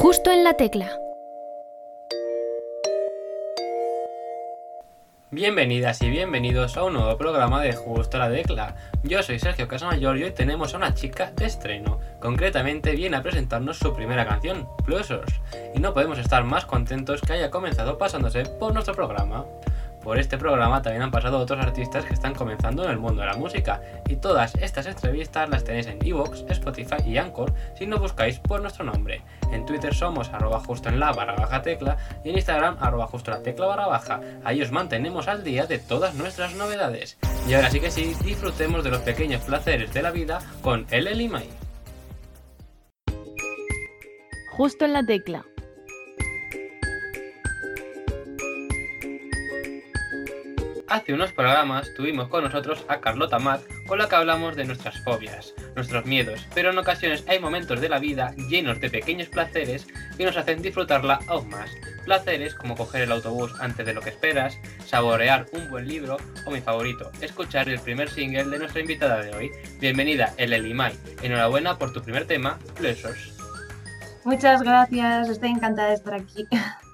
Justo 0.00 0.30
en 0.30 0.44
la 0.44 0.54
tecla. 0.54 0.98
Bienvenidas 5.30 6.00
y 6.00 6.08
bienvenidos 6.08 6.78
a 6.78 6.84
un 6.84 6.94
nuevo 6.94 7.18
programa 7.18 7.60
de 7.60 7.74
Justo 7.74 8.16
la 8.16 8.30
Tecla. 8.30 8.76
Yo 9.02 9.22
soy 9.22 9.38
Sergio 9.38 9.68
Casamayor 9.68 10.16
y 10.16 10.24
hoy 10.24 10.30
tenemos 10.30 10.72
a 10.72 10.78
una 10.78 10.94
chica 10.94 11.32
de 11.36 11.44
estreno. 11.44 12.00
Concretamente 12.18 12.92
viene 12.92 13.18
a 13.18 13.22
presentarnos 13.22 13.76
su 13.76 13.92
primera 13.92 14.26
canción, 14.26 14.66
Plusos. 14.86 15.26
Y 15.74 15.80
no 15.80 15.92
podemos 15.92 16.18
estar 16.18 16.44
más 16.44 16.64
contentos 16.64 17.20
que 17.20 17.34
haya 17.34 17.50
comenzado 17.50 17.98
pasándose 17.98 18.46
por 18.46 18.72
nuestro 18.72 18.94
programa. 18.94 19.44
Por 20.02 20.18
este 20.18 20.38
programa 20.38 20.80
también 20.80 21.02
han 21.02 21.10
pasado 21.10 21.38
otros 21.38 21.60
artistas 21.60 22.04
que 22.04 22.14
están 22.14 22.34
comenzando 22.34 22.84
en 22.84 22.90
el 22.90 22.98
mundo 22.98 23.20
de 23.20 23.28
la 23.28 23.36
música, 23.36 23.82
y 24.08 24.16
todas 24.16 24.54
estas 24.56 24.86
entrevistas 24.86 25.48
las 25.50 25.64
tenéis 25.64 25.86
en 25.86 25.98
Evox, 26.04 26.44
Spotify 26.48 26.96
y 27.06 27.18
Anchor 27.18 27.52
si 27.76 27.86
no 27.86 27.98
buscáis 27.98 28.38
por 28.38 28.62
nuestro 28.62 28.84
nombre. 28.84 29.22
En 29.52 29.66
Twitter 29.66 29.94
somos 29.94 30.30
arroba 30.30 30.60
justo 30.60 30.88
en 30.88 31.00
la 31.00 31.12
barra 31.12 31.36
baja 31.36 31.62
tecla 31.62 31.96
y 32.24 32.30
en 32.30 32.36
Instagram 32.36 32.76
arroba 32.80 33.06
justo 33.06 33.30
la 33.30 33.42
tecla 33.42 33.66
barra 33.66 33.86
baja. 33.86 34.20
Ahí 34.44 34.62
os 34.62 34.72
mantenemos 34.72 35.28
al 35.28 35.44
día 35.44 35.66
de 35.66 35.78
todas 35.78 36.14
nuestras 36.14 36.54
novedades. 36.54 37.18
Y 37.46 37.54
ahora 37.54 37.70
sí 37.70 37.80
que 37.80 37.90
sí, 37.90 38.14
disfrutemos 38.24 38.82
de 38.84 38.90
los 38.90 39.00
pequeños 39.00 39.42
placeres 39.42 39.92
de 39.92 40.02
la 40.02 40.10
vida 40.10 40.38
con 40.62 40.86
el 40.90 41.06
Elimai. 41.06 41.48
Justo 44.56 44.84
en 44.84 44.92
la 44.92 45.02
tecla. 45.04 45.44
Hace 50.90 51.14
unos 51.14 51.32
programas 51.32 51.94
tuvimos 51.94 52.26
con 52.26 52.42
nosotros 52.42 52.84
a 52.88 53.00
Carlota 53.00 53.38
Mac, 53.38 53.60
con 53.86 53.98
la 53.98 54.08
que 54.08 54.16
hablamos 54.16 54.56
de 54.56 54.64
nuestras 54.64 54.98
fobias, 55.04 55.54
nuestros 55.76 56.04
miedos, 56.04 56.48
pero 56.52 56.72
en 56.72 56.78
ocasiones 56.78 57.22
hay 57.28 57.38
momentos 57.38 57.80
de 57.80 57.88
la 57.88 58.00
vida 58.00 58.34
llenos 58.48 58.80
de 58.80 58.90
pequeños 58.90 59.28
placeres 59.28 59.86
que 60.16 60.24
nos 60.24 60.36
hacen 60.36 60.62
disfrutarla 60.62 61.20
aún 61.28 61.48
más. 61.48 61.70
Placeres 62.04 62.56
como 62.56 62.74
coger 62.74 63.02
el 63.02 63.12
autobús 63.12 63.52
antes 63.60 63.86
de 63.86 63.94
lo 63.94 64.00
que 64.00 64.10
esperas, 64.10 64.58
saborear 64.84 65.46
un 65.52 65.70
buen 65.70 65.86
libro 65.86 66.16
o 66.44 66.50
mi 66.50 66.60
favorito, 66.60 67.12
escuchar 67.20 67.68
el 67.68 67.78
primer 67.78 68.10
single 68.10 68.46
de 68.46 68.58
nuestra 68.58 68.80
invitada 68.80 69.22
de 69.22 69.32
hoy. 69.32 69.52
Bienvenida, 69.78 70.34
El 70.38 70.52
Elimai. 70.52 70.98
Enhorabuena 71.22 71.78
por 71.78 71.92
tu 71.92 72.02
primer 72.02 72.26
tema, 72.26 72.58
Pleasures. 72.74 73.38
Muchas 74.24 74.60
gracias, 74.62 75.28
estoy 75.28 75.50
encantada 75.50 75.90
de 75.90 75.94
estar 75.94 76.14
aquí. 76.14 76.48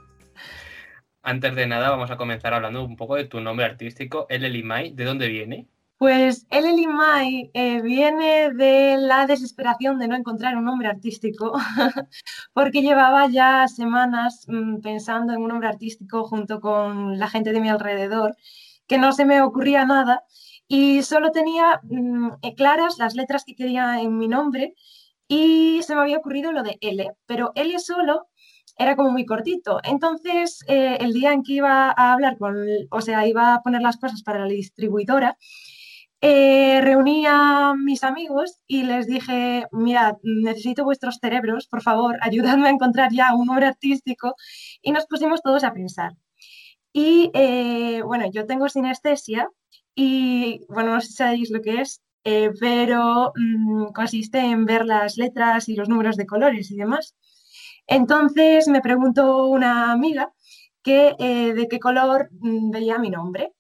Antes 1.29 1.57
de 1.57 1.67
nada, 1.67 1.91
vamos 1.91 2.09
a 2.13 2.17
comenzar 2.17 2.55
hablando 2.55 2.85
un 2.85 2.95
poco 2.95 3.17
de 3.17 3.25
tu 3.25 3.41
nombre 3.41 3.67
artístico, 3.67 4.27
El 4.29 4.45
Elimai. 4.45 4.93
¿De 4.93 5.05
dónde 5.05 5.27
viene? 5.27 5.67
Pues 5.99 6.47
El 6.51 6.67
Elimai 6.67 7.51
eh, 7.53 7.83
viene 7.83 8.53
de 8.53 8.97
la 8.97 9.27
desesperación 9.27 9.99
de 9.99 10.07
no 10.07 10.15
encontrar 10.15 10.57
un 10.57 10.65
nombre 10.65 10.87
artístico, 10.87 11.53
porque 12.53 12.81
llevaba 12.81 13.29
ya 13.29 13.67
semanas 13.67 14.45
mm, 14.47 14.77
pensando 14.83 15.33
en 15.33 15.43
un 15.43 15.49
nombre 15.49 15.69
artístico 15.69 16.23
junto 16.29 16.61
con 16.61 17.19
la 17.19 17.27
gente 17.29 17.53
de 17.53 17.61
mi 17.61 17.71
alrededor, 17.71 18.37
que 18.87 18.97
no 18.97 19.11
se 19.11 19.25
me 19.25 19.43
ocurría 19.43 19.85
nada 19.85 20.23
y 20.69 21.03
solo 21.03 21.33
tenía 21.33 21.81
mm, 21.83 22.35
eh, 22.43 22.55
claras 22.55 22.99
las 22.99 23.17
letras 23.17 23.43
que 23.45 23.57
quería 23.57 24.01
en 24.01 24.17
mi 24.17 24.29
nombre 24.29 24.75
y 25.27 25.83
se 25.83 25.97
me 25.97 26.03
había 26.03 26.19
ocurrido 26.19 26.53
lo 26.53 26.63
de 26.63 26.79
L, 26.81 27.11
pero 27.27 27.51
L 27.57 27.77
solo 27.81 28.29
era 28.79 28.97
como 28.97 29.11
muy 29.11 29.25
cortito. 29.27 29.81
Entonces, 29.85 30.65
eh, 30.69 30.99
el 31.01 31.13
día 31.13 31.33
en 31.33 31.43
que 31.43 31.55
iba 31.55 31.91
a 31.91 32.13
hablar 32.13 32.39
con, 32.39 32.57
o 32.91 33.01
sea, 33.01 33.27
iba 33.27 33.55
a 33.55 33.63
poner 33.63 33.83
las 33.83 33.97
cosas 33.97 34.23
para 34.23 34.41
la 34.41 34.47
distribuidora, 34.47 35.37
eh, 36.23 36.81
reuní 36.83 37.27
a 37.27 37.75
mis 37.77 38.03
amigos 38.03 38.59
y 38.67 38.83
les 38.85 39.07
dije, 39.07 39.67
mirad, 39.71 40.15
necesito 40.23 40.85
vuestros 40.85 41.19
cerebros, 41.21 41.67
por 41.69 41.83
favor, 41.83 42.17
ayudadme 42.23 42.69
a 42.69 42.71
encontrar 42.71 43.13
ya 43.13 43.35
un 43.35 43.47
nombre 43.47 43.67
artístico. 43.67 44.35
Y 44.83 44.93
nos 44.93 45.07
pusimos 45.07 45.43
todos 45.43 45.65
a 45.65 45.73
pensar. 45.73 46.13
Y 46.93 47.31
eh, 47.35 48.03
bueno, 48.03 48.27
yo 48.33 48.47
tengo 48.47 48.69
sinestesia 48.69 49.51
y, 49.95 50.61
bueno, 50.69 50.95
no 50.95 51.01
sé 51.01 51.09
si 51.09 51.15
sabéis 51.15 51.51
lo 51.51 51.61
que 51.63 51.81
es, 51.83 52.03
eh, 52.25 52.51
pero 52.59 53.33
mm, 53.37 53.93
consiste 53.93 54.39
en 54.41 54.65
ver 54.65 54.85
las 54.87 55.17
letras 55.17 55.69
y 55.69 55.77
los 55.77 55.89
números 55.89 56.17
de 56.17 56.27
colores 56.27 56.71
y 56.71 56.77
demás. 56.77 57.15
Entonces 57.87 58.69
me 58.69 58.81
preguntó 58.81 59.47
una 59.47 59.93
amiga 59.93 60.33
que, 60.83 61.15
eh, 61.19 61.55
de 61.55 61.69
qué 61.69 61.81
color 61.81 62.29
mm, 62.41 62.71
veía 62.71 62.99
mi 62.99 63.11
nombre. 63.11 63.53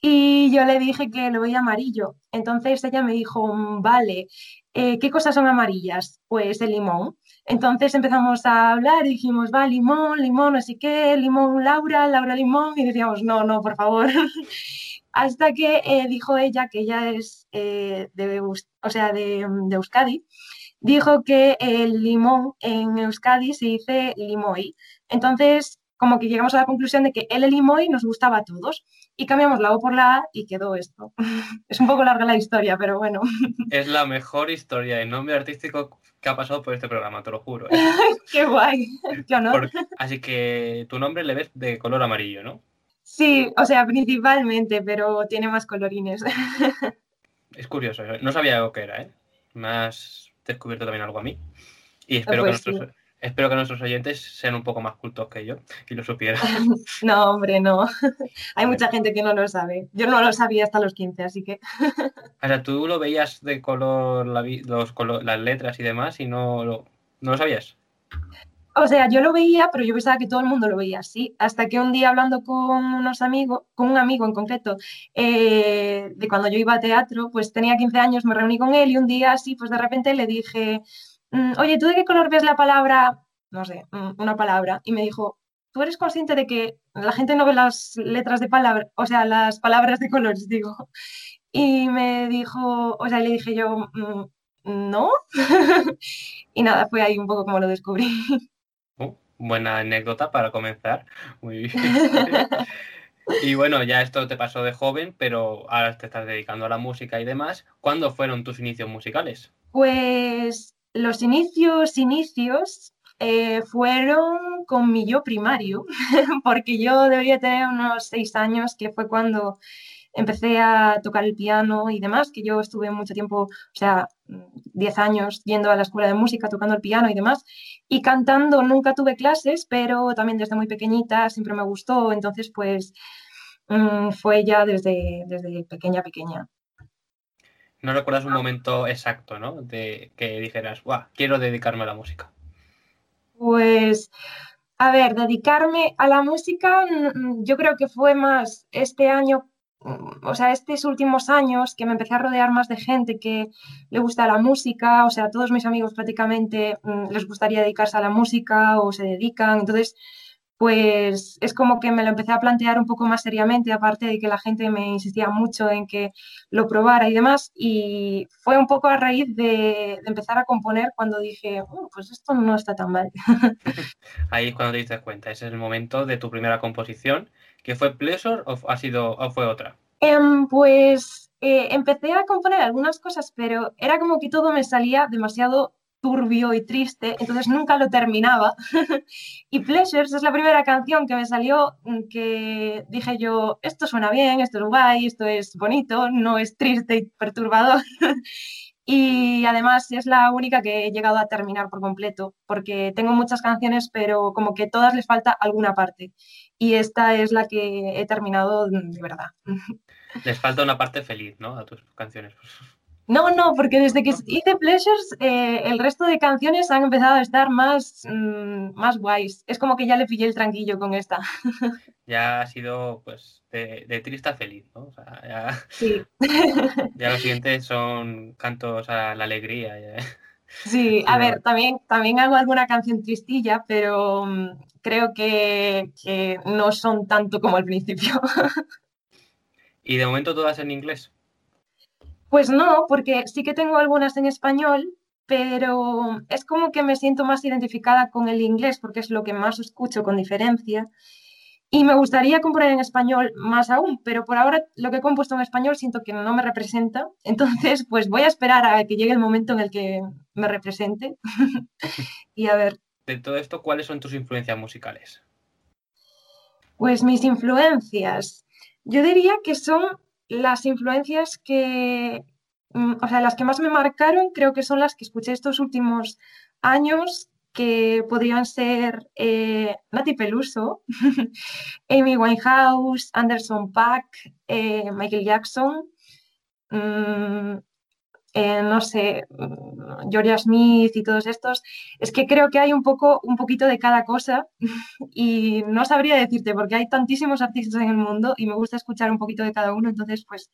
Y 0.00 0.52
yo 0.54 0.64
le 0.64 0.78
dije 0.78 1.10
que 1.10 1.30
lo 1.30 1.40
veía 1.42 1.60
amarillo. 1.60 2.16
Entonces 2.32 2.84
ella 2.84 3.02
me 3.02 3.12
dijo, 3.12 3.54
mm, 3.54 3.82
vale, 3.82 4.28
eh, 4.74 4.98
¿qué 5.00 5.10
cosas 5.10 5.34
son 5.34 5.46
amarillas? 5.46 6.20
Pues 6.28 6.60
el 6.60 6.70
limón. 6.70 7.16
Entonces 7.46 7.94
empezamos 7.94 8.46
a 8.46 8.72
hablar 8.72 9.06
y 9.06 9.10
dijimos, 9.10 9.50
va, 9.54 9.66
limón, 9.66 10.20
limón, 10.20 10.56
así 10.56 10.78
que 10.78 11.16
limón, 11.16 11.64
Laura, 11.64 12.06
Laura, 12.08 12.36
limón. 12.36 12.78
Y 12.78 12.86
decíamos, 12.86 13.22
no, 13.22 13.44
no, 13.44 13.60
por 13.62 13.76
favor. 13.76 14.08
Hasta 15.12 15.52
que 15.52 15.82
eh, 15.84 16.06
dijo 16.08 16.38
ella 16.38 16.68
que 16.70 16.80
ella 16.80 17.10
es 17.10 17.48
de, 17.52 18.40
o 18.82 18.90
sea, 18.90 19.12
de, 19.12 19.46
de 19.68 19.76
Euskadi 19.76 20.24
dijo 20.80 21.22
que 21.22 21.56
el 21.60 22.02
limón 22.02 22.52
en 22.60 22.98
Euskadi 22.98 23.52
se 23.54 23.66
dice 23.66 24.14
limoy. 24.16 24.76
Entonces, 25.08 25.80
como 25.98 26.18
que 26.18 26.28
llegamos 26.28 26.54
a 26.54 26.58
la 26.58 26.64
conclusión 26.64 27.02
de 27.02 27.12
que 27.12 27.26
el 27.28 27.42
limoy 27.50 27.88
nos 27.88 28.04
gustaba 28.04 28.38
a 28.38 28.44
todos 28.44 28.84
y 29.16 29.26
cambiamos 29.26 29.58
la 29.58 29.72
O 29.72 29.80
por 29.80 29.92
la 29.92 30.14
A 30.14 30.24
y 30.32 30.46
quedó 30.46 30.76
esto. 30.76 31.12
es 31.68 31.80
un 31.80 31.88
poco 31.88 32.04
larga 32.04 32.24
la 32.24 32.36
historia, 32.36 32.78
pero 32.78 32.98
bueno. 32.98 33.20
Es 33.70 33.88
la 33.88 34.06
mejor 34.06 34.50
historia 34.50 34.98
de 34.98 35.06
nombre 35.06 35.34
artístico 35.34 36.00
que 36.20 36.28
ha 36.28 36.36
pasado 36.36 36.62
por 36.62 36.74
este 36.74 36.88
programa, 36.88 37.22
te 37.22 37.30
lo 37.30 37.40
juro. 37.40 37.66
¿eh? 37.70 37.76
Qué 38.32 38.44
guay. 38.44 38.86
Así 39.98 40.20
que 40.20 40.86
tu 40.88 40.98
nombre 40.98 41.24
le 41.24 41.34
ves 41.34 41.50
de 41.54 41.78
color 41.78 42.02
amarillo, 42.02 42.42
¿no? 42.42 42.62
Sí, 43.02 43.52
o 43.56 43.64
sea, 43.64 43.86
principalmente, 43.86 44.82
pero 44.82 45.26
tiene 45.26 45.48
más 45.48 45.66
colorines. 45.66 46.22
es 47.56 47.66
curioso, 47.66 48.02
no 48.20 48.32
sabía 48.32 48.60
lo 48.60 48.70
que 48.70 48.82
era, 48.82 49.02
¿eh? 49.02 49.10
Más 49.54 50.27
descubierto 50.48 50.84
también 50.84 51.02
algo 51.02 51.18
a 51.18 51.22
mí. 51.22 51.38
Y 52.06 52.16
espero, 52.16 52.42
que 52.42 52.50
pues 52.50 52.66
nuestros, 52.66 52.90
espero 53.20 53.48
que 53.48 53.54
nuestros 53.54 53.80
oyentes 53.82 54.20
sean 54.20 54.54
un 54.54 54.64
poco 54.64 54.80
más 54.80 54.96
cultos 54.96 55.28
que 55.28 55.44
yo 55.44 55.56
y 55.88 55.94
lo 55.94 56.02
supieran. 56.02 56.40
no, 57.02 57.30
hombre, 57.30 57.60
no. 57.60 57.86
Hay 58.56 58.66
mucha 58.66 58.88
gente 58.88 59.12
que 59.12 59.22
no 59.22 59.34
lo 59.34 59.46
sabe. 59.46 59.88
Yo 59.92 60.06
no 60.06 60.22
lo 60.22 60.32
sabía 60.32 60.64
hasta 60.64 60.80
los 60.80 60.94
15, 60.94 61.22
así 61.22 61.44
que. 61.44 61.60
o 62.42 62.46
sea, 62.46 62.62
tú 62.62 62.88
lo 62.88 62.98
veías 62.98 63.42
de 63.42 63.60
color, 63.60 64.26
los, 64.26 64.94
las 65.22 65.40
letras 65.40 65.78
y 65.78 65.82
demás 65.82 66.18
y 66.20 66.26
no 66.26 66.64
lo, 66.64 66.84
no 67.20 67.32
lo 67.32 67.38
sabías. 67.38 67.76
O 68.80 68.86
sea, 68.86 69.08
yo 69.08 69.20
lo 69.20 69.32
veía, 69.32 69.70
pero 69.72 69.84
yo 69.84 69.94
pensaba 69.94 70.18
que 70.18 70.26
todo 70.26 70.40
el 70.40 70.46
mundo 70.46 70.68
lo 70.68 70.76
veía 70.76 71.00
así. 71.00 71.34
Hasta 71.38 71.68
que 71.68 71.80
un 71.80 71.92
día 71.92 72.10
hablando 72.10 72.42
con 72.44 72.84
unos 72.84 73.22
amigos, 73.22 73.62
con 73.74 73.90
un 73.90 73.98
amigo 73.98 74.24
en 74.24 74.32
concreto, 74.32 74.76
eh, 75.14 76.12
de 76.14 76.28
cuando 76.28 76.48
yo 76.48 76.58
iba 76.58 76.74
a 76.74 76.80
teatro, 76.80 77.30
pues 77.30 77.52
tenía 77.52 77.76
15 77.76 77.98
años, 77.98 78.24
me 78.24 78.34
reuní 78.34 78.58
con 78.58 78.74
él 78.74 78.90
y 78.90 78.96
un 78.96 79.06
día 79.06 79.32
así, 79.32 79.56
pues 79.56 79.70
de 79.70 79.78
repente 79.78 80.14
le 80.14 80.26
dije, 80.26 80.80
mm, 81.30 81.52
oye, 81.58 81.78
¿tú 81.78 81.86
de 81.86 81.94
qué 81.94 82.04
color 82.04 82.30
ves 82.30 82.44
la 82.44 82.56
palabra? 82.56 83.20
No 83.50 83.64
sé, 83.64 83.86
mm, 83.92 84.12
una 84.18 84.36
palabra. 84.36 84.80
Y 84.84 84.92
me 84.92 85.02
dijo, 85.02 85.38
¿tú 85.72 85.82
eres 85.82 85.96
consciente 85.96 86.34
de 86.34 86.46
que 86.46 86.78
la 86.94 87.12
gente 87.12 87.36
no 87.36 87.44
ve 87.46 87.54
las 87.54 87.94
letras 87.96 88.40
de 88.40 88.48
palabra, 88.48 88.88
o 88.94 89.06
sea, 89.06 89.24
las 89.24 89.60
palabras 89.60 89.98
de 90.00 90.10
colores, 90.10 90.48
digo? 90.48 90.88
Y 91.52 91.88
me 91.88 92.28
dijo, 92.28 92.96
o 92.98 93.08
sea, 93.08 93.20
le 93.20 93.30
dije 93.30 93.54
yo, 93.54 93.90
mm, 93.94 94.24
no. 94.64 95.10
y 96.54 96.62
nada, 96.62 96.88
fue 96.88 97.02
ahí 97.02 97.18
un 97.18 97.26
poco 97.26 97.44
como 97.44 97.60
lo 97.60 97.68
descubrí. 97.68 98.08
Buena 99.38 99.78
anécdota 99.78 100.30
para 100.30 100.50
comenzar. 100.50 101.06
Muy 101.40 101.58
bien. 101.58 101.72
y 103.42 103.54
bueno, 103.54 103.82
ya 103.82 104.02
esto 104.02 104.26
te 104.26 104.36
pasó 104.36 104.62
de 104.62 104.72
joven, 104.72 105.14
pero 105.16 105.70
ahora 105.70 105.96
te 105.96 106.06
estás 106.06 106.26
dedicando 106.26 106.66
a 106.66 106.68
la 106.68 106.78
música 106.78 107.20
y 107.20 107.24
demás. 107.24 107.64
¿Cuándo 107.80 108.12
fueron 108.12 108.44
tus 108.44 108.58
inicios 108.58 108.88
musicales? 108.88 109.52
Pues 109.70 110.74
los 110.92 111.22
inicios, 111.22 111.98
inicios 111.98 112.94
eh, 113.18 113.62
fueron 113.62 114.64
con 114.66 114.92
mi 114.92 115.06
yo 115.06 115.22
primario, 115.24 115.84
porque 116.44 116.78
yo 116.78 117.08
debería 117.08 117.38
tener 117.38 117.68
unos 117.68 118.06
seis 118.06 118.34
años, 118.36 118.74
que 118.76 118.90
fue 118.90 119.08
cuando 119.08 119.58
empecé 120.12 120.58
a 120.58 121.00
tocar 121.02 121.24
el 121.24 121.34
piano 121.34 121.90
y 121.90 122.00
demás, 122.00 122.30
que 122.32 122.42
yo 122.42 122.60
estuve 122.60 122.90
mucho 122.90 123.14
tiempo, 123.14 123.42
o 123.42 123.48
sea, 123.72 124.08
10 124.26 124.98
años 124.98 125.42
yendo 125.44 125.70
a 125.70 125.76
la 125.76 125.82
escuela 125.82 126.08
de 126.08 126.14
música, 126.14 126.48
tocando 126.48 126.74
el 126.74 126.80
piano 126.80 127.08
y 127.08 127.14
demás, 127.14 127.44
y 127.88 128.02
cantando 128.02 128.62
nunca 128.62 128.94
tuve 128.94 129.16
clases, 129.16 129.66
pero 129.66 130.14
también 130.14 130.38
desde 130.38 130.56
muy 130.56 130.66
pequeñita 130.66 131.30
siempre 131.30 131.54
me 131.54 131.62
gustó, 131.62 132.12
entonces 132.12 132.50
pues 132.54 132.92
mm, 133.68 134.10
fue 134.10 134.44
ya 134.44 134.64
desde, 134.66 135.24
desde 135.26 135.64
pequeña, 135.64 136.02
pequeña. 136.02 136.48
¿No 137.80 137.92
recuerdas 137.92 138.24
un 138.24 138.32
momento 138.32 138.88
exacto, 138.88 139.38
¿no? 139.38 139.62
De 139.62 140.10
que 140.16 140.40
dijeras, 140.40 140.82
Buah, 140.82 141.08
quiero 141.14 141.38
dedicarme 141.38 141.84
a 141.84 141.86
la 141.86 141.94
música. 141.94 142.32
Pues, 143.38 144.10
a 144.78 144.90
ver, 144.90 145.14
dedicarme 145.14 145.94
a 145.96 146.08
la 146.08 146.22
música, 146.22 146.84
yo 147.38 147.56
creo 147.56 147.76
que 147.76 147.86
fue 147.86 148.16
más 148.16 148.66
este 148.72 149.08
año 149.08 149.47
o 149.80 150.34
sea, 150.34 150.52
estos 150.52 150.84
últimos 150.84 151.28
años 151.28 151.74
que 151.76 151.86
me 151.86 151.92
empecé 151.92 152.14
a 152.14 152.18
rodear 152.18 152.50
más 152.50 152.68
de 152.68 152.76
gente 152.76 153.18
que 153.20 153.50
le 153.90 153.98
gusta 154.00 154.26
la 154.26 154.38
música, 154.38 155.04
o 155.04 155.10
sea, 155.10 155.30
todos 155.30 155.52
mis 155.52 155.66
amigos 155.66 155.94
prácticamente 155.94 156.78
mm, 156.82 157.10
les 157.10 157.26
gustaría 157.26 157.60
dedicarse 157.60 157.96
a 157.96 158.00
la 158.00 158.10
música 158.10 158.80
o 158.80 158.92
se 158.92 159.04
dedican, 159.04 159.60
entonces 159.60 159.94
pues 160.58 161.38
es 161.40 161.54
como 161.54 161.78
que 161.78 161.92
me 161.92 162.02
lo 162.02 162.10
empecé 162.10 162.32
a 162.32 162.40
plantear 162.40 162.78
un 162.78 162.86
poco 162.86 163.06
más 163.06 163.22
seriamente, 163.22 163.72
aparte 163.72 164.06
de 164.06 164.18
que 164.18 164.26
la 164.26 164.38
gente 164.38 164.70
me 164.70 164.88
insistía 164.88 165.28
mucho 165.28 165.70
en 165.70 165.86
que 165.86 166.10
lo 166.50 166.66
probara 166.66 167.08
y 167.08 167.14
demás, 167.14 167.52
y 167.54 168.26
fue 168.42 168.58
un 168.58 168.66
poco 168.66 168.88
a 168.88 168.96
raíz 168.96 169.26
de, 169.36 170.00
empezar 170.04 170.36
a 170.36 170.44
componer 170.44 170.88
cuando 170.96 171.20
dije, 171.20 171.62
oh, 171.62 171.88
pues 171.94 172.10
esto 172.10 172.34
no 172.34 172.56
está 172.56 172.74
tan 172.74 172.90
mal. 172.90 173.08
Ahí 174.30 174.48
es 174.48 174.54
cuando 174.54 174.72
te 174.72 174.78
diste 174.78 175.00
cuenta, 175.00 175.30
ese 175.30 175.46
es 175.46 175.52
el 175.52 175.58
momento 175.58 176.04
de 176.06 176.16
tu 176.16 176.28
primera 176.28 176.58
composición, 176.58 177.30
que 177.62 177.74
fue 177.74 177.96
Pleasure 177.96 178.42
o, 178.46 178.58
ha 178.68 178.76
sido, 178.76 179.16
o 179.16 179.30
fue 179.30 179.46
otra. 179.46 179.76
Em, 180.00 180.46
pues 180.46 181.30
eh, 181.40 181.68
empecé 181.70 182.12
a 182.12 182.24
componer 182.24 182.60
algunas 182.60 182.98
cosas, 182.98 183.32
pero 183.34 183.72
era 183.78 183.98
como 183.98 184.18
que 184.18 184.28
todo 184.28 184.52
me 184.52 184.64
salía 184.64 185.06
demasiado 185.10 185.74
turbio 186.00 186.54
y 186.54 186.64
triste, 186.64 187.16
entonces 187.18 187.48
nunca 187.48 187.76
lo 187.76 187.88
terminaba. 187.88 188.54
y 189.50 189.60
Pleasures 189.60 190.12
es 190.12 190.22
la 190.22 190.32
primera 190.32 190.62
canción 190.64 191.06
que 191.06 191.16
me 191.16 191.26
salió 191.26 191.76
mm, 191.84 192.08
que 192.08 192.84
dije 192.88 193.18
yo, 193.18 193.58
esto 193.62 193.86
suena 193.86 194.10
bien, 194.10 194.40
esto 194.40 194.58
es 194.58 194.64
guay, 194.64 195.06
esto 195.06 195.24
es 195.24 195.56
bonito, 195.56 196.10
no 196.10 196.38
es 196.38 196.56
triste 196.56 196.96
y 196.96 197.06
perturbador. 197.18 197.82
y 198.90 199.44
además 199.44 199.92
es 199.92 200.06
la 200.06 200.32
única 200.32 200.62
que 200.62 200.86
he 200.86 200.92
llegado 200.92 201.18
a 201.18 201.26
terminar 201.26 201.68
por 201.68 201.82
completo, 201.82 202.34
porque 202.46 202.90
tengo 202.96 203.12
muchas 203.12 203.42
canciones, 203.42 203.90
pero 203.92 204.32
como 204.32 204.54
que 204.54 204.66
todas 204.66 204.94
les 204.94 205.04
falta 205.04 205.30
alguna 205.30 205.74
parte. 205.74 206.14
Y 206.56 206.72
esta 206.72 207.14
es 207.14 207.30
la 207.30 207.46
que 207.46 208.00
he 208.00 208.06
terminado 208.06 208.66
de 208.70 209.02
verdad. 209.02 209.26
Les 210.24 210.40
falta 210.40 210.62
una 210.62 210.78
parte 210.78 211.02
feliz, 211.02 211.36
¿no? 211.38 211.58
A 211.58 211.66
tus 211.66 211.84
canciones. 211.94 212.32
No, 213.08 213.30
no, 213.34 213.54
porque 213.56 213.80
desde 213.80 214.02
que 214.02 214.12
hice 214.26 214.56
Pleasures, 214.56 215.16
eh, 215.18 215.62
el 215.64 215.78
resto 215.78 216.04
de 216.04 216.18
canciones 216.18 216.70
han 216.70 216.84
empezado 216.84 217.14
a 217.14 217.22
estar 217.22 217.48
más, 217.48 218.02
mm, 218.04 218.74
más 218.74 218.98
guays. 218.98 219.44
Es 219.46 219.58
como 219.58 219.76
que 219.76 219.86
ya 219.86 219.96
le 219.96 220.04
pillé 220.04 220.26
el 220.26 220.34
tranquillo 220.34 220.78
con 220.78 220.94
esta. 220.94 221.18
Ya 222.06 222.40
ha 222.40 222.46
sido, 222.46 223.02
pues, 223.04 223.42
de, 223.50 224.00
triste 224.02 224.30
a 224.30 224.34
feliz, 224.34 224.64
¿no? 224.74 224.86
O 224.86 224.92
sea, 224.92 225.20
ya, 225.28 225.58
sí. 225.68 226.02
ya 226.94 227.10
los 227.10 227.20
siguientes 227.20 227.66
son 227.66 228.32
cantos 228.32 228.88
a 228.88 229.14
la 229.14 229.24
alegría. 229.24 229.76
Sí, 230.46 231.04
a 231.06 231.18
ver, 231.18 231.42
también, 231.42 231.76
también 231.86 232.18
hago 232.18 232.34
alguna 232.34 232.66
canción 232.66 233.02
tristilla, 233.02 233.66
pero 233.68 234.24
mm, 234.24 234.58
creo 234.80 235.12
que, 235.14 235.92
que 236.02 236.38
no 236.46 236.72
son 236.72 237.06
tanto 237.06 237.40
como 237.40 237.58
al 237.58 237.64
principio. 237.64 238.22
¿Y 239.82 239.98
de 239.98 240.06
momento 240.06 240.34
todas 240.34 240.58
en 240.60 240.70
inglés? 240.70 241.12
Pues 242.28 242.50
no, 242.50 242.84
porque 242.88 243.24
sí 243.26 243.42
que 243.42 243.54
tengo 243.54 243.76
algunas 243.76 244.16
en 244.16 244.26
español, 244.26 244.94
pero 245.26 246.20
es 246.28 246.44
como 246.44 246.72
que 246.72 246.82
me 246.82 246.96
siento 246.96 247.24
más 247.24 247.44
identificada 247.44 248.10
con 248.10 248.28
el 248.28 248.40
inglés 248.40 248.78
porque 248.80 249.00
es 249.00 249.10
lo 249.10 249.24
que 249.24 249.32
más 249.32 249.58
escucho 249.58 250.02
con 250.02 250.16
diferencia. 250.16 250.88
Y 251.70 251.84
me 251.84 251.94
gustaría 251.94 252.40
componer 252.40 252.72
en 252.72 252.80
español 252.80 253.32
más 253.36 253.68
aún, 253.68 254.00
pero 254.02 254.24
por 254.24 254.38
ahora 254.38 254.64
lo 254.74 254.90
que 254.90 254.98
he 254.98 255.02
compuesto 255.02 255.34
en 255.34 255.42
español 255.42 255.76
siento 255.76 256.00
que 256.02 256.14
no 256.14 256.34
me 256.34 256.42
representa. 256.42 257.08
Entonces, 257.24 257.86
pues 257.88 258.08
voy 258.08 258.22
a 258.22 258.26
esperar 258.26 258.64
a 258.64 258.84
que 258.84 258.96
llegue 258.96 259.12
el 259.12 259.18
momento 259.18 259.52
en 259.52 259.60
el 259.60 259.70
que 259.70 260.00
me 260.34 260.48
represente. 260.48 261.16
y 262.34 262.48
a 262.48 262.56
ver. 262.56 262.80
De 263.06 263.18
todo 263.18 263.36
esto, 263.36 263.62
¿cuáles 263.62 263.86
son 263.86 264.00
tus 264.00 264.14
influencias 264.14 264.56
musicales? 264.56 265.22
Pues 266.76 267.02
mis 267.02 267.24
influencias. 267.24 268.46
Yo 268.84 269.02
diría 269.02 269.34
que 269.44 269.54
son 269.54 269.98
las 270.28 270.66
influencias 270.66 271.38
que, 271.38 272.24
mm, 272.74 272.94
o 273.02 273.08
sea, 273.08 273.20
las 273.20 273.34
que 273.34 273.44
más 273.44 273.60
me 273.60 273.70
marcaron 273.70 274.30
creo 274.34 274.52
que 274.52 274.62
son 274.62 274.80
las 274.80 274.94
que 274.94 275.04
escuché 275.04 275.32
estos 275.32 275.60
últimos 275.60 276.18
años, 276.62 277.30
que 277.52 278.04
podrían 278.08 278.46
ser 278.46 279.08
eh, 279.16 279.76
Nati 279.90 280.14
Peluso, 280.14 280.82
Amy 281.88 282.16
Winehouse, 282.16 283.10
Anderson 283.12 283.72
Paak, 283.72 284.06
eh, 284.48 284.90
Michael 284.92 285.24
Jackson, 285.24 285.84
mm, 286.70 287.58
eh, 288.34 288.62
no 288.62 288.80
sé, 288.80 289.24
mm, 289.30 290.10
Georgia 290.10 290.38
Smith 290.38 290.94
y 290.94 291.02
todos 291.02 291.26
estos, 291.26 291.62
es 291.98 292.12
que 292.12 292.26
creo 292.26 292.50
que 292.50 292.58
hay 292.58 292.72
un 292.72 292.82
poco, 292.82 293.20
un 293.22 293.36
poquito 293.36 293.66
de 293.66 293.78
cada 293.78 294.04
cosa 294.04 294.46
y 295.14 295.64
no 295.66 295.84
sabría 295.84 296.16
decirte 296.16 296.54
porque 296.54 296.74
hay 296.74 296.88
tantísimos 296.88 297.42
artistas 297.42 297.82
en 297.82 297.90
el 297.90 297.96
mundo 297.96 298.34
y 298.36 298.46
me 298.46 298.54
gusta 298.54 298.76
escuchar 298.76 299.10
un 299.10 299.18
poquito 299.18 299.42
de 299.44 299.52
cada 299.52 299.72
uno, 299.72 299.88
entonces 299.88 300.24
pues 300.28 300.50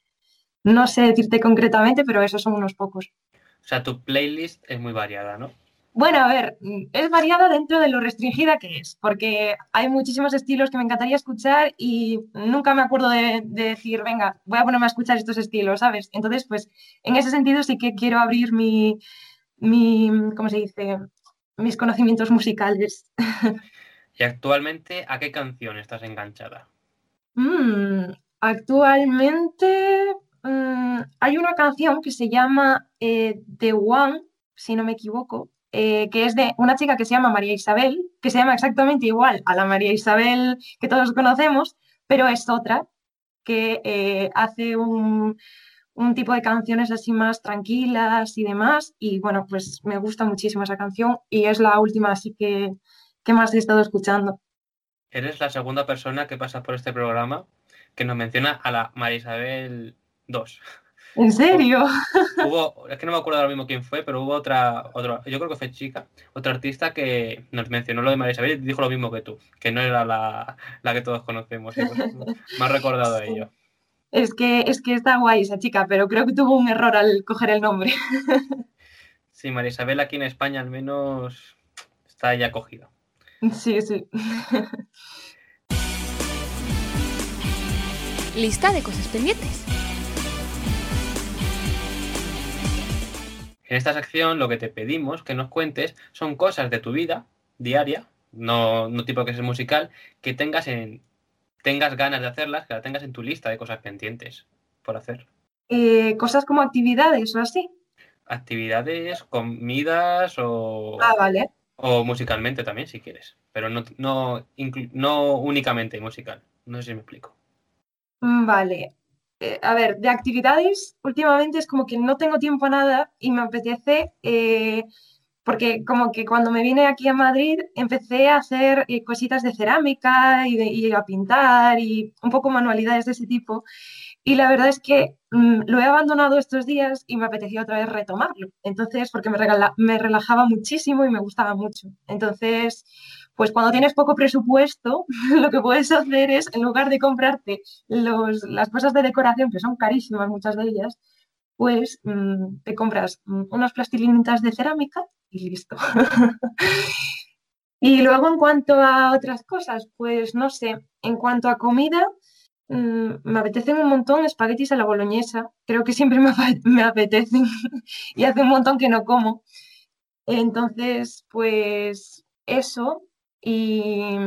no 0.63 0.87
sé 0.87 1.03
decirte 1.03 1.41
concretamente, 1.41 2.05
pero 2.05 2.23
esos 2.23 2.43
son 2.43 2.55
unos 2.55 2.75
pocos. 2.75 3.13
O 3.35 3.67
sea, 3.67 3.83
tu 3.83 4.03
playlist 4.03 4.63
es 4.69 4.81
muy 4.81 4.93
variada, 4.93 5.39
¿no? 5.39 5.51
Bueno, 5.97 6.19
a 6.19 6.27
ver, 6.27 6.59
es 6.93 7.09
variada 7.09 7.49
dentro 7.49 7.79
de 7.79 7.89
lo 7.89 8.01
restringida 8.01 8.59
que 8.59 8.79
es, 8.79 8.99
porque 9.01 9.55
hay 9.73 9.89
muchísimos 9.89 10.35
estilos 10.35 10.69
que 10.69 10.77
me 10.77 10.83
encantaría 10.83 11.15
escuchar 11.15 11.73
y 11.79 12.19
nunca 12.35 12.75
me 12.75 12.83
acuerdo 12.83 13.09
de, 13.11 13.43
decir, 13.45 14.03
venga, 14.03 14.41
voy 14.45 14.59
a 14.59 14.65
ponerme 14.65 14.87
a 14.87 14.89
escuchar 14.89 15.17
estos 15.19 15.39
estilos, 15.39 15.79
¿sabes? 15.79 16.11
Entonces, 16.13 16.47
pues, 16.49 16.69
en 17.05 17.15
ese 17.15 17.31
sentido 17.31 17.63
sí 17.63 17.79
que 17.79 17.95
quiero 17.95 18.19
abrir 18.19 18.53
mi, 18.53 18.99
mi 19.59 20.11
¿cómo 20.37 20.49
se 20.49 20.57
dice? 20.57 20.99
Mis 21.59 21.77
conocimientos 21.77 22.33
musicales. 22.33 23.09
¿Y 24.19 24.25
actualmente 24.25 25.05
a 25.07 25.21
qué 25.21 25.31
canción 25.31 25.79
estás 25.79 26.03
enganchada? 26.03 26.69
Mm, 27.35 28.11
actualmente 28.41 30.07
mm, 30.43 31.01
hay 31.21 31.39
una 31.39 31.55
canción 31.55 32.03
que 32.03 32.11
se 32.11 32.29
llama 32.29 32.89
eh, 32.99 33.41
The 33.59 33.75
One, 33.75 34.23
si 34.57 34.75
no 34.75 34.83
me 34.83 34.93
equivoco, 34.93 35.51
eh, 35.77 36.09
que 36.09 36.25
es 36.25 36.37
de 36.37 36.55
una 36.57 36.77
chica 36.77 36.97
que 36.97 37.05
se 37.05 37.15
llama 37.17 37.31
María 37.31 37.53
Isabel, 37.53 38.01
que 38.23 38.31
se 38.31 38.39
llama 38.39 38.55
exactamente 38.55 39.07
igual 39.07 39.43
a 39.45 39.57
la 39.57 39.65
María 39.65 39.93
Isabel 39.93 40.57
que 40.79 40.87
todos 40.87 41.13
conocemos, 41.13 41.77
pero 42.07 42.29
es 42.29 42.49
otra 42.49 42.87
que 43.43 43.81
eh, 43.83 44.31
hace 44.37 44.77
un, 44.77 45.37
tipo 46.15 46.33
de 46.33 46.43
canciones 46.43 46.93
así 46.93 47.11
más 47.11 47.43
tranquilas 47.43 48.39
y 48.39 48.45
demás. 48.45 48.95
Y 49.01 49.19
bueno, 49.19 49.47
pues 49.49 49.81
me 49.83 49.99
gusta 49.99 50.25
muchísimo 50.25 50.63
esa 50.63 50.77
canción 50.77 51.19
y 51.29 51.47
es 51.47 51.59
la 51.59 51.81
última 51.81 52.13
así 52.13 52.37
que, 52.39 52.73
que 53.25 53.33
más 53.33 53.53
he 53.53 53.59
estado 53.59 53.81
escuchando. 53.81 54.41
Eres 55.11 55.41
la 55.41 55.51
segunda 55.51 55.87
persona 55.87 56.29
que 56.29 56.39
pasa 56.39 56.63
por 56.63 56.77
este 56.77 56.93
programa 56.93 57.47
que 57.97 58.05
nos 58.05 58.15
menciona 58.15 58.53
a 58.53 58.71
la 58.71 58.93
María 58.95 59.19
Isabel 59.19 59.97
II. 60.29 60.45
¿En 61.17 61.33
serio? 61.33 61.85
Hubo, 62.45 62.89
es 62.89 62.99
que 62.99 63.07
no 63.07 63.13
me 63.13 63.19
acuerdo 63.19 63.39
ahora 63.39 63.49
mismo 63.49 63.67
quién 63.67 63.85
fue, 63.85 64.03
pero 64.03 64.23
hubo 64.23 64.33
otra, 64.33 64.91
otra, 64.95 65.23
yo 65.27 65.39
creo 65.39 65.49
que 65.49 65.57
fue 65.57 65.71
chica, 65.71 66.07
otra 66.33 66.53
artista 66.53 66.93
que 66.93 67.45
nos 67.53 67.71
mencionó 67.71 68.03
lo 68.03 68.11
de 68.11 68.17
María 68.17 68.33
Isabel 68.33 68.53
y 68.53 68.57
dijo 68.57 68.81
lo 68.81 68.91
mismo 68.91 69.11
que 69.11 69.23
tú, 69.23 69.39
que 69.61 69.71
no 69.71 69.81
era 69.81 70.05
la, 70.05 70.57
que 70.93 71.03
todos 71.03 71.23
conocemos. 71.23 71.75
Pues, 71.75 72.15
me 72.59 72.65
ha 72.65 72.69
recordado 72.69 73.17
a 73.17 73.25
ello. 73.25 73.51
Es 74.11 74.35
que, 74.35 74.65
es 74.67 74.83
que 74.83 74.95
está 74.95 75.19
guay 75.19 75.43
esa 75.43 75.59
chica, 75.59 75.87
pero 75.89 76.09
creo 76.09 76.27
que 76.27 76.35
tuvo 76.35 76.57
un 76.57 76.69
error 76.69 76.97
al 76.97 77.25
coger 77.25 77.51
el 77.51 77.61
nombre. 77.61 77.93
Sí, 79.37 79.51
María 79.51 79.69
Isabel 79.69 80.01
aquí 80.01 80.17
en 80.17 80.23
España 80.23 80.61
al 80.61 80.71
menos 80.71 81.55
está 82.07 82.35
ya 82.35 82.51
cogido. 82.51 82.89
Sí, 83.53 83.83
sí. 83.83 84.07
Lista 88.37 88.73
de 88.73 88.83
cosas 88.83 89.07
pendientes. 89.09 89.74
En 93.75 93.79
esta 93.79 93.93
sección 93.93 94.39
lo 94.39 94.49
que 94.49 94.57
te 94.57 94.69
pedimos 94.69 95.25
que 95.25 95.35
nos 95.35 95.49
cuentes 95.49 95.97
son 96.13 96.37
cosas 96.37 96.71
de 96.71 96.79
tu 96.79 96.93
vida 96.93 97.27
diaria, 97.59 98.07
no, 98.31 98.89
no 98.89 99.05
tipo 99.05 99.25
que 99.25 99.33
es 99.33 99.41
musical, 99.41 99.91
que 100.21 100.33
tengas 100.33 100.69
en 100.69 101.03
tengas 101.61 101.97
ganas 101.97 102.21
de 102.21 102.29
hacerlas, 102.29 102.69
que 102.69 102.75
la 102.75 102.83
tengas 102.83 103.03
en 103.03 103.13
tu 103.13 103.25
lista 103.25 103.51
de 103.51 103.59
cosas 103.59 103.79
pendientes 103.79 104.47
por 104.85 104.97
hacer. 104.97 105.27
Eh, 105.69 106.17
cosas 106.17 106.45
como 106.45 106.63
actividades 106.63 107.35
o 107.35 107.41
así. 107.41 107.69
Actividades, 108.27 109.25
comidas 109.25 110.37
o. 110.39 110.99
Ah, 111.03 111.17
vale. 111.19 111.51
O 111.75 112.05
musicalmente 112.05 112.63
también, 112.63 112.87
si 112.87 113.01
quieres. 113.01 113.37
Pero 113.51 113.71
no, 113.71 113.83
no, 113.99 114.47
no 114.93 115.35
únicamente 115.39 116.01
musical. 116.01 116.43
No 116.65 116.79
sé 116.79 116.91
si 116.91 116.95
me 116.95 117.01
explico. 117.01 117.35
Mm, 118.21 118.47
vale. 118.47 118.95
Eh, 119.45 119.59
a 119.63 119.75
ver, 119.75 119.99
de 119.99 120.09
actividades, 120.09 120.97
últimamente 121.03 121.59
es 121.59 121.67
como 121.67 121.85
que 121.87 121.99
no 121.99 122.17
tengo 122.17 122.39
tiempo 122.39 122.65
a 122.67 122.71
nada 122.71 123.13
y 123.19 123.31
me 123.31 123.43
apetece, 123.43 124.13
eh, 124.23 124.85
porque 125.43 125.85
como 125.85 126.13
que 126.13 126.25
cuando 126.25 126.51
me 126.51 126.63
vine 126.63 126.87
aquí 126.87 127.09
a 127.09 127.13
Madrid 127.13 127.59
empecé 127.75 128.29
a 128.29 128.39
hacer 128.39 128.87
eh, 128.89 129.05
cositas 129.05 129.43
de 129.43 129.53
cerámica 129.53 130.49
y, 130.49 130.91
a 130.93 131.05
pintar 131.05 131.79
y 131.79 132.15
un 132.23 132.31
poco 132.31 132.49
manualidades 132.49 133.05
de 133.05 133.13
ese 133.13 133.27
tipo. 133.27 133.65
Y 134.27 134.37
la 134.37 134.49
verdad 134.49 134.69
es 134.69 134.81
que 134.81 135.17
mm, 135.31 135.63
lo 135.67 135.79
he 135.79 135.85
abandonado 135.85 136.39
estos 136.39 136.65
días 136.65 137.05
y 137.07 137.19
me 137.19 137.27
apetecía 137.27 137.63
otra 137.63 137.79
vez 137.79 137.89
retomarlo. 137.91 138.49
Entonces, 138.63 139.11
porque 139.11 139.29
me, 139.29 139.39
me 139.77 139.99
relajaba 139.99 140.47
muchísimo 140.47 141.05
y 141.05 141.11
me 141.11 141.21
gustaba 141.21 141.55
mucho. 141.55 141.89
Entonces, 142.07 142.87
pues 143.35 143.53
cuando 143.53 143.73
tienes 143.73 143.95
poco 143.95 144.15
presupuesto, 144.15 145.05
lo 145.31 145.51
que 145.51 145.61
puedes 145.61 145.93
hacer 145.93 146.31
es, 146.31 146.49
en 146.55 146.63
lugar 146.63 146.89
de 146.89 146.99
comprarte 146.99 147.61
las 147.87 148.71
cosas 148.71 148.95
de 148.95 149.03
decoración, 149.03 149.51
que 149.51 149.61
son 149.61 149.77
carísimas 149.77 150.29
muchas 150.29 150.57
de 150.57 150.65
ellas, 150.65 150.99
pues 151.57 152.01
mm, 152.03 152.63
te 152.65 152.75
compras 152.75 153.21
mm, 153.27 153.45
unas 153.51 153.73
plastilinitas 153.73 154.43
de 154.43 154.53
cerámica 154.53 155.03
y 155.31 155.51
listo. 155.51 155.77
y 157.81 158.03
luego 158.03 158.29
en 158.29 158.39
cuanto 158.39 158.75
a 158.75 159.13
otras 159.15 159.43
cosas, 159.45 159.89
pues 159.97 160.35
no 160.35 160.49
sé, 160.51 160.79
en 161.03 161.17
cuanto 161.17 161.49
a 161.49 161.59
comida, 161.59 162.07
mm, 162.69 163.15
me 163.25 163.41
apetecen 163.41 163.77
un 163.79 163.89
montón 163.89 164.25
espaguetis 164.25 164.73
a 164.73 164.77
la 164.77 164.85
boloñesa. 164.85 165.51
Creo 165.67 165.85
que 165.85 165.93
siempre 165.93 166.19
me, 166.21 166.33
me 166.65 166.83
apetecen 166.83 167.45
y 168.15 168.25
hace 168.25 168.43
un 168.43 168.49
montón 168.49 168.79
que 168.79 168.89
no 168.89 169.05
como. 169.05 169.43
Entonces, 170.27 171.27
pues 171.31 172.25
eso, 172.47 173.03
y 173.41 174.19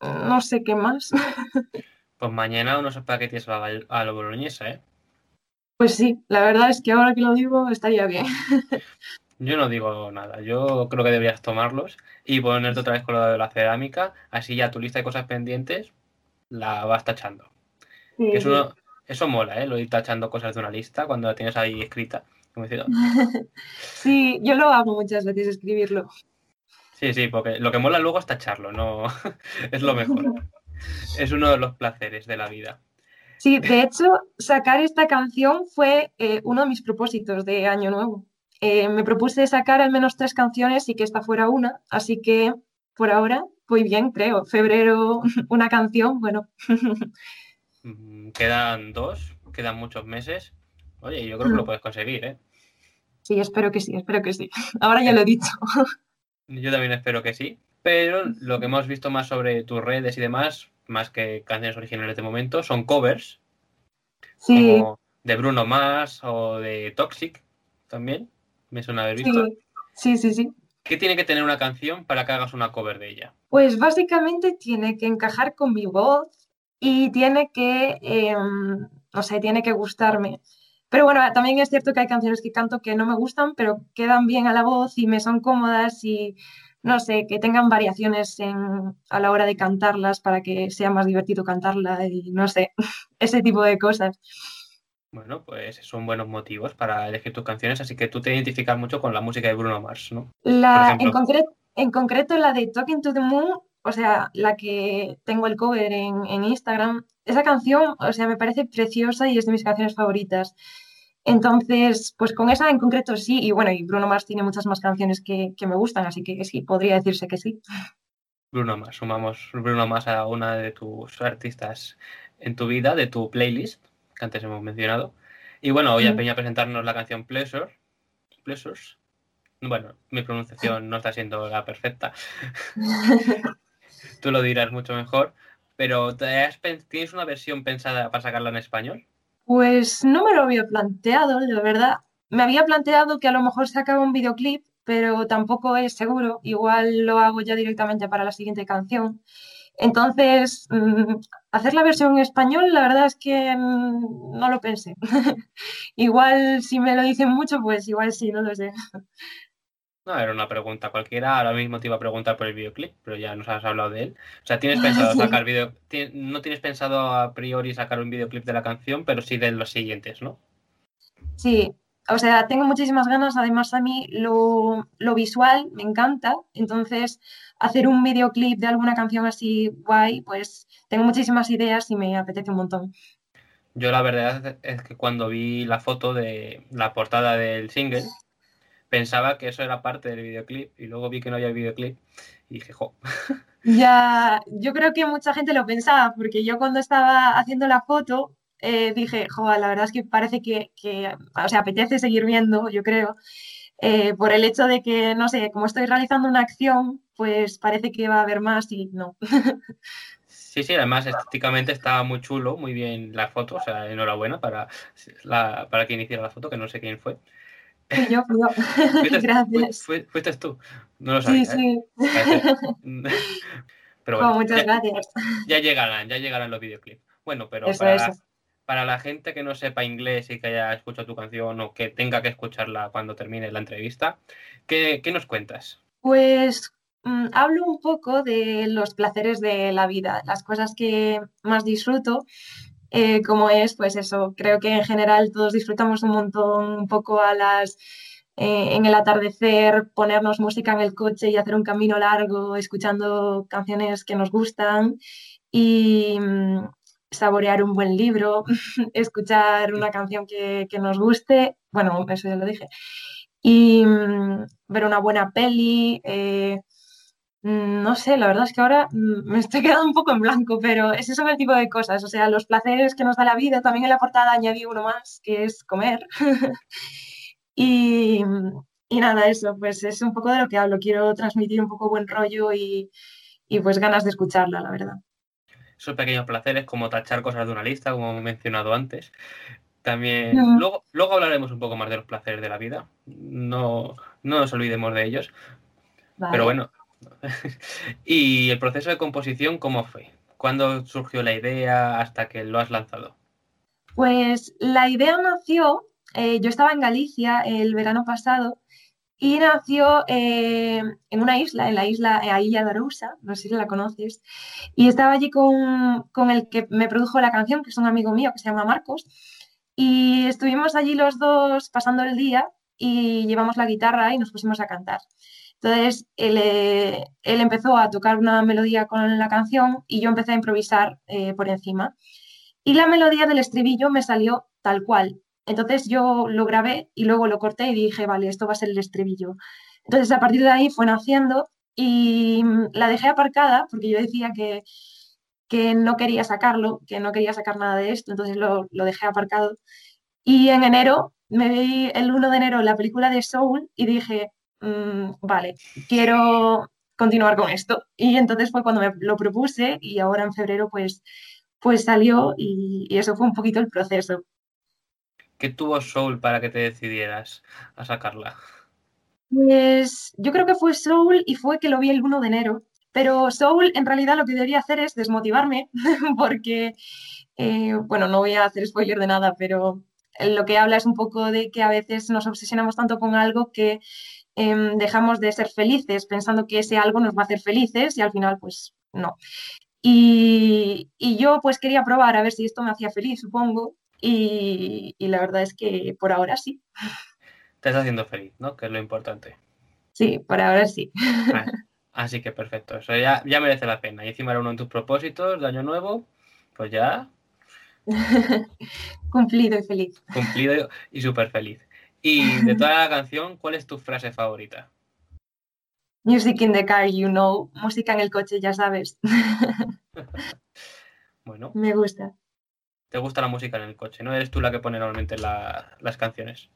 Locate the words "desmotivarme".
374.94-375.68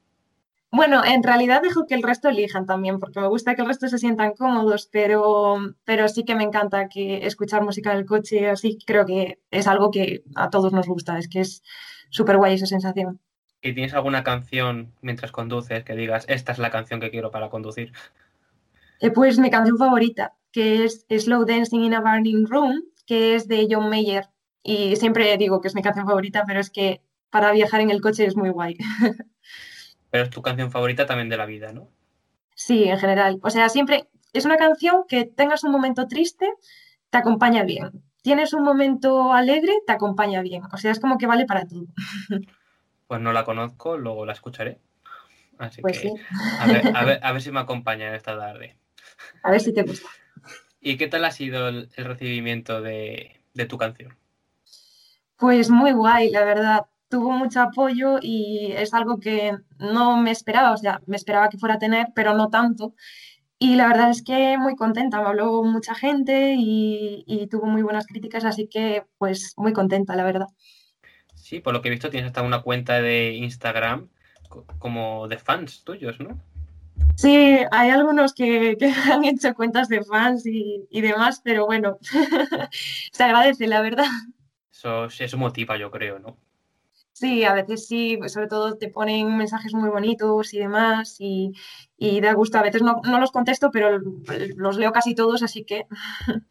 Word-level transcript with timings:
Bueno, 0.70 1.04
en 1.04 1.24
realidad 1.24 1.62
dejo 1.62 1.84
que 1.88 1.96
el 1.96 2.02
resto 2.04 2.28
elijan 2.28 2.64
también, 2.64 3.00
porque 3.00 3.18
me 3.18 3.26
gusta 3.26 3.56
que 3.56 3.62
el 3.62 3.66
resto 3.66 3.88
se 3.88 3.98
sientan 3.98 4.34
cómodos, 4.34 4.88
pero, 4.92 5.58
pero 5.82 6.06
sí 6.06 6.24
que 6.24 6.36
me 6.36 6.44
encanta 6.44 6.88
que 6.88 7.26
escuchar 7.26 7.64
música 7.64 7.90
en 7.90 7.98
el 7.98 8.06
coche, 8.06 8.48
así 8.48 8.78
creo 8.86 9.04
que 9.04 9.40
es 9.50 9.66
algo 9.66 9.90
que 9.90 10.22
a 10.36 10.48
todos 10.48 10.72
nos 10.72 10.86
gusta, 10.86 11.18
es 11.18 11.26
que 11.28 11.40
es 11.40 11.64
súper 12.10 12.36
guay 12.36 12.54
esa 12.54 12.66
sensación. 12.66 13.18
¿Y 13.60 13.72
tienes 13.72 13.94
alguna 13.94 14.22
canción 14.22 14.92
mientras 15.00 15.32
conduces 15.32 15.82
que 15.82 15.96
digas, 15.96 16.24
esta 16.28 16.52
es 16.52 16.60
la 16.60 16.70
canción 16.70 17.00
que 17.00 17.10
quiero 17.10 17.32
para 17.32 17.50
conducir? 17.50 17.92
Eh, 19.00 19.10
pues 19.10 19.40
mi 19.40 19.50
canción 19.50 19.76
favorita, 19.76 20.34
que 20.52 20.84
es 20.84 21.04
Slow 21.10 21.44
Dancing 21.44 21.80
in 21.80 21.94
a 21.94 22.00
Burning 22.00 22.46
Room, 22.46 22.84
que 23.06 23.34
es 23.34 23.48
de 23.48 23.66
John 23.68 23.90
Mayer, 23.90 24.28
y 24.68 24.96
siempre 24.96 25.34
digo 25.38 25.62
que 25.62 25.68
es 25.68 25.74
mi 25.74 25.80
canción 25.80 26.06
favorita, 26.06 26.44
pero 26.46 26.60
es 26.60 26.68
que 26.68 27.00
para 27.30 27.52
viajar 27.52 27.80
en 27.80 27.90
el 27.90 28.02
coche 28.02 28.26
es 28.26 28.36
muy 28.36 28.50
guay. 28.50 28.76
Pero 30.10 30.24
es 30.24 30.30
tu 30.30 30.42
canción 30.42 30.70
favorita 30.70 31.06
también 31.06 31.30
de 31.30 31.38
la 31.38 31.46
vida, 31.46 31.72
¿no? 31.72 31.90
Sí, 32.54 32.84
en 32.84 32.98
general. 32.98 33.38
O 33.42 33.48
sea, 33.48 33.70
siempre 33.70 34.08
es 34.34 34.44
una 34.44 34.58
canción 34.58 35.04
que 35.08 35.24
tengas 35.24 35.64
un 35.64 35.72
momento 35.72 36.06
triste, 36.06 36.50
te 37.08 37.18
acompaña 37.18 37.62
bien. 37.62 38.02
Tienes 38.20 38.52
un 38.52 38.62
momento 38.62 39.32
alegre, 39.32 39.72
te 39.86 39.92
acompaña 39.92 40.42
bien. 40.42 40.64
O 40.70 40.76
sea, 40.76 40.90
es 40.90 41.00
como 41.00 41.16
que 41.16 41.26
vale 41.26 41.46
para 41.46 41.66
todo. 41.66 41.86
Pues 43.06 43.22
no 43.22 43.32
la 43.32 43.46
conozco, 43.46 43.96
luego 43.96 44.26
la 44.26 44.34
escucharé. 44.34 44.82
Así 45.56 45.80
pues 45.80 45.98
que 45.98 46.12
a, 46.60 46.66
ver, 46.66 47.22
a, 47.22 47.32
ver, 47.32 47.40
si 47.42 47.50
me 47.50 47.60
acompaña 47.60 48.14
esta 48.14 48.36
tarde. 48.36 48.76
A 49.42 49.50
ver 49.50 49.62
si 49.62 49.72
te 49.72 49.82
gusta. 49.82 50.06
¿Y 50.78 50.98
qué 50.98 51.08
tal 51.08 51.24
ha 51.24 51.30
sido 51.30 51.68
el, 51.68 51.88
recibimiento 51.96 52.82
de 52.82 53.40
tu 53.66 53.78
canción? 53.78 54.17
Pues 55.38 55.70
muy 55.70 55.92
guay, 55.92 56.30
la 56.30 56.44
verdad. 56.44 56.86
Tuvo 57.08 57.30
mucho 57.30 57.62
apoyo 57.62 58.18
y 58.20 58.72
es 58.76 58.92
algo 58.92 59.18
que 59.18 59.56
no 59.78 60.20
me 60.20 60.30
esperaba, 60.30 60.72
o 60.72 60.76
sea, 60.76 61.00
me 61.06 61.16
esperaba 61.16 61.48
que 61.48 61.58
fuera 61.58 61.76
a 61.76 61.78
tener, 61.78 62.08
pero 62.14 62.34
no 62.34 62.50
tanto. 62.50 62.94
Y 63.58 63.76
la 63.76 63.86
verdad 63.88 64.10
es 64.10 64.22
que 64.22 64.58
muy 64.58 64.76
contenta, 64.76 65.20
me 65.20 65.28
habló 65.28 65.62
mucha 65.62 65.94
gente 65.94 66.54
y, 66.58 67.48
tuvo 67.50 67.66
muy 67.66 67.82
buenas 67.82 68.06
críticas, 68.06 68.44
así 68.44 68.68
que 68.68 69.04
pues 69.16 69.54
muy 69.56 69.72
contenta, 69.72 70.16
la 70.16 70.24
verdad. 70.24 70.48
Sí, 71.34 71.60
por 71.60 71.72
lo 71.72 71.82
que 71.82 71.88
he 71.88 71.92
visto 71.92 72.10
tienes 72.10 72.28
hasta 72.28 72.42
una 72.42 72.62
cuenta 72.62 73.00
de 73.00 73.32
Instagram 73.32 74.08
como 74.78 75.28
de 75.28 75.38
fans 75.38 75.82
tuyos, 75.84 76.20
¿no? 76.20 76.38
Sí, 77.16 77.58
hay 77.70 77.90
algunos 77.90 78.34
que, 78.34 78.76
han 79.12 79.24
hecho 79.24 79.54
cuentas 79.54 79.88
de 79.88 80.02
fans 80.02 80.46
y, 80.46 80.86
y 80.90 81.00
demás, 81.00 81.40
pero 81.42 81.64
bueno, 81.64 81.98
se 83.12 83.22
agradece, 83.22 83.66
la 83.66 83.80
verdad. 83.80 84.06
Eso, 84.78 85.06
eso 85.06 85.38
motiva, 85.38 85.76
yo 85.76 85.90
creo, 85.90 86.20
¿no? 86.20 86.36
Sí, 87.12 87.42
a 87.42 87.52
veces 87.52 87.88
sí, 87.88 88.16
sobre 88.28 88.46
todo 88.46 88.78
te 88.78 88.90
ponen 88.90 89.36
mensajes 89.36 89.74
muy 89.74 89.90
bonitos 89.90 90.54
y 90.54 90.58
demás 90.60 91.16
y, 91.18 91.52
da 92.20 92.32
gusto. 92.32 92.58
A 92.58 92.62
veces 92.62 92.82
no, 92.82 93.00
los 93.18 93.32
contesto, 93.32 93.72
pero 93.72 93.98
los 93.98 94.76
leo 94.76 94.92
casi 94.92 95.16
todos, 95.16 95.42
así 95.42 95.64
que... 95.64 95.86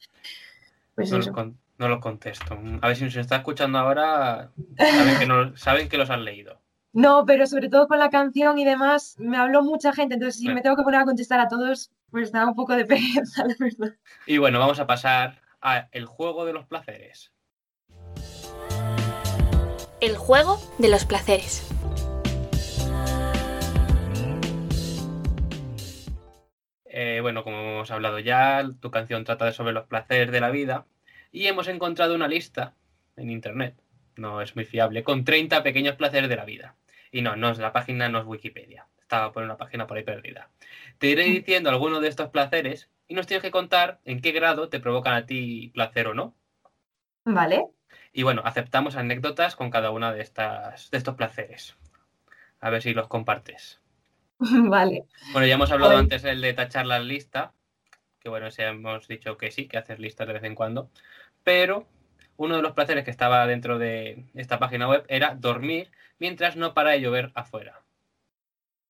Pues 0.95 1.11
no, 1.11 1.19
Los 1.19 1.31
no 1.77 1.89
los 1.89 1.99
contesto. 1.99 2.59
A 2.81 2.87
ver 2.87 2.97
si 2.97 3.03
nos 3.03 3.15
está 3.15 3.35
escuchando 3.35 3.77
ahora, 3.77 4.51
saben 4.75 5.19
que, 5.19 5.25
no, 5.27 5.55
saben 5.55 5.89
que 5.89 5.97
los 5.99 6.09
han 6.09 6.25
leído. 6.25 6.59
No, 6.91 7.23
pero 7.27 7.45
sobre 7.45 7.69
todo 7.69 7.87
con 7.87 7.99
la 7.99 8.09
canción 8.09 8.57
y 8.57 8.65
demás, 8.65 9.15
me 9.19 9.37
habló 9.37 9.61
mucha 9.61 9.93
gente, 9.93 10.15
entonces 10.15 10.41
si 10.41 10.49
me 10.49 10.61
tengo 10.61 10.75
que 10.75 10.81
poner 10.81 11.01
a 11.01 11.05
contestar 11.05 11.39
a 11.39 11.47
todos, 11.47 11.91
pues 12.09 12.31
da 12.31 12.47
un 12.47 12.55
poco 12.55 12.75
de 12.75 12.85
pereza, 12.87 13.45
la 13.45 13.55
verdad. 13.59 13.95
Y 14.25 14.39
bueno, 14.39 14.57
vamos 14.57 14.79
a 14.79 14.87
pasar 14.87 15.43
a 15.61 15.87
el 15.91 16.07
juego 16.07 16.45
de 16.45 16.53
los 16.53 16.65
placeres. 16.65 17.31
El 19.99 20.15
juego 20.15 20.60
de 20.77 20.89
los 20.89 21.05
placeres. 21.05 21.67
Eh, 26.86 27.19
bueno, 27.21 27.43
como 27.43 27.57
hemos 27.57 27.91
hablado 27.91 28.19
ya, 28.19 28.67
tu 28.79 28.91
canción 28.91 29.23
trata 29.23 29.51
sobre 29.51 29.73
los 29.73 29.88
placeres 29.88 30.31
de 30.31 30.41
la 30.41 30.49
vida 30.51 30.86
y 31.31 31.47
hemos 31.47 31.67
encontrado 31.67 32.15
una 32.15 32.27
lista 32.27 32.75
en 33.15 33.29
internet 33.29 33.75
no 34.17 34.41
es 34.41 34.55
muy 34.55 34.65
fiable, 34.65 35.03
con 35.03 35.23
30 35.23 35.63
pequeños 35.63 35.95
placeres 35.95 36.29
de 36.29 36.36
la 36.36 36.45
vida. 36.45 36.75
Y 37.12 37.21
no, 37.21 37.36
no, 37.36 37.53
la 37.53 37.71
página 37.71 38.10
no 38.10 38.19
es 38.19 38.25
Wikipedia. 38.25 38.88
Estaba 38.99 39.31
por 39.31 39.43
una 39.43 39.57
página 39.57 39.88
por 39.88 39.97
ahí 39.97 40.03
perdida. 40.03 40.49
Te 40.97 41.07
iré 41.07 41.23
diciendo 41.23 41.69
algunos 41.69 42.01
de 42.01 42.10
estos 42.10 42.29
placeres 42.29 42.89
y 43.07 43.13
nos 43.13 43.27
tienes 43.27 43.43
que 43.43 43.51
contar 43.51 43.99
en 44.03 44.21
qué 44.21 44.31
grado 44.31 44.69
te 44.69 44.79
provocan 44.79 45.13
a 45.13 45.25
ti 45.25 45.71
placer 45.73 46.07
o 46.07 46.13
no. 46.13 46.36
Vale. 47.23 47.67
Y 48.17 48.23
bueno, 48.23 48.41
aceptamos 48.43 48.95
anécdotas 48.95 49.56
con 49.56 49.69
cada 49.69 49.91
una 49.91 50.12
de, 50.12 50.23
estas, 50.23 50.89
de 50.89 50.97
estos 50.97 51.13
placeres. 51.13 51.77
A 52.60 52.71
ver 52.71 52.82
si 52.82 52.95
los 52.95 53.08
compartes. 53.08 53.80
Vale. 54.39 55.06
Bueno, 55.34 55.45
ya 55.45 55.53
hemos 55.53 55.69
hablado 55.69 55.95
antes 55.95 56.23
el 56.23 56.41
de 56.41 56.51
tachar 56.53 56.88
las 56.88 57.06
listas, 57.06 57.51
que 58.19 58.30
bueno, 58.30 58.49
sí 58.49 58.63
hemos 58.63 59.08
dicho 59.08 59.38
que 59.38 59.51
sí, 59.51 59.67
que 59.67 59.77
haces 59.77 59.99
listas 59.99 60.25
de 60.25 60.34
vez 60.34 60.43
en 60.45 60.56
cuando, 60.56 60.89
pero 61.43 61.86
uno 62.38 62.56
de 62.56 62.63
los 62.63 62.71
placeres 62.71 63.06
que 63.06 63.12
estaba 63.12 63.45
dentro 63.45 63.77
de 63.77 64.25
esta 64.34 64.58
página 64.58 64.89
web 64.89 65.06
era 65.10 65.36
dormir 65.36 65.91
mientras 66.17 66.56
no 66.56 66.73
para 66.73 66.93
de 66.93 67.01
llover 67.01 67.32
afuera. 67.36 67.84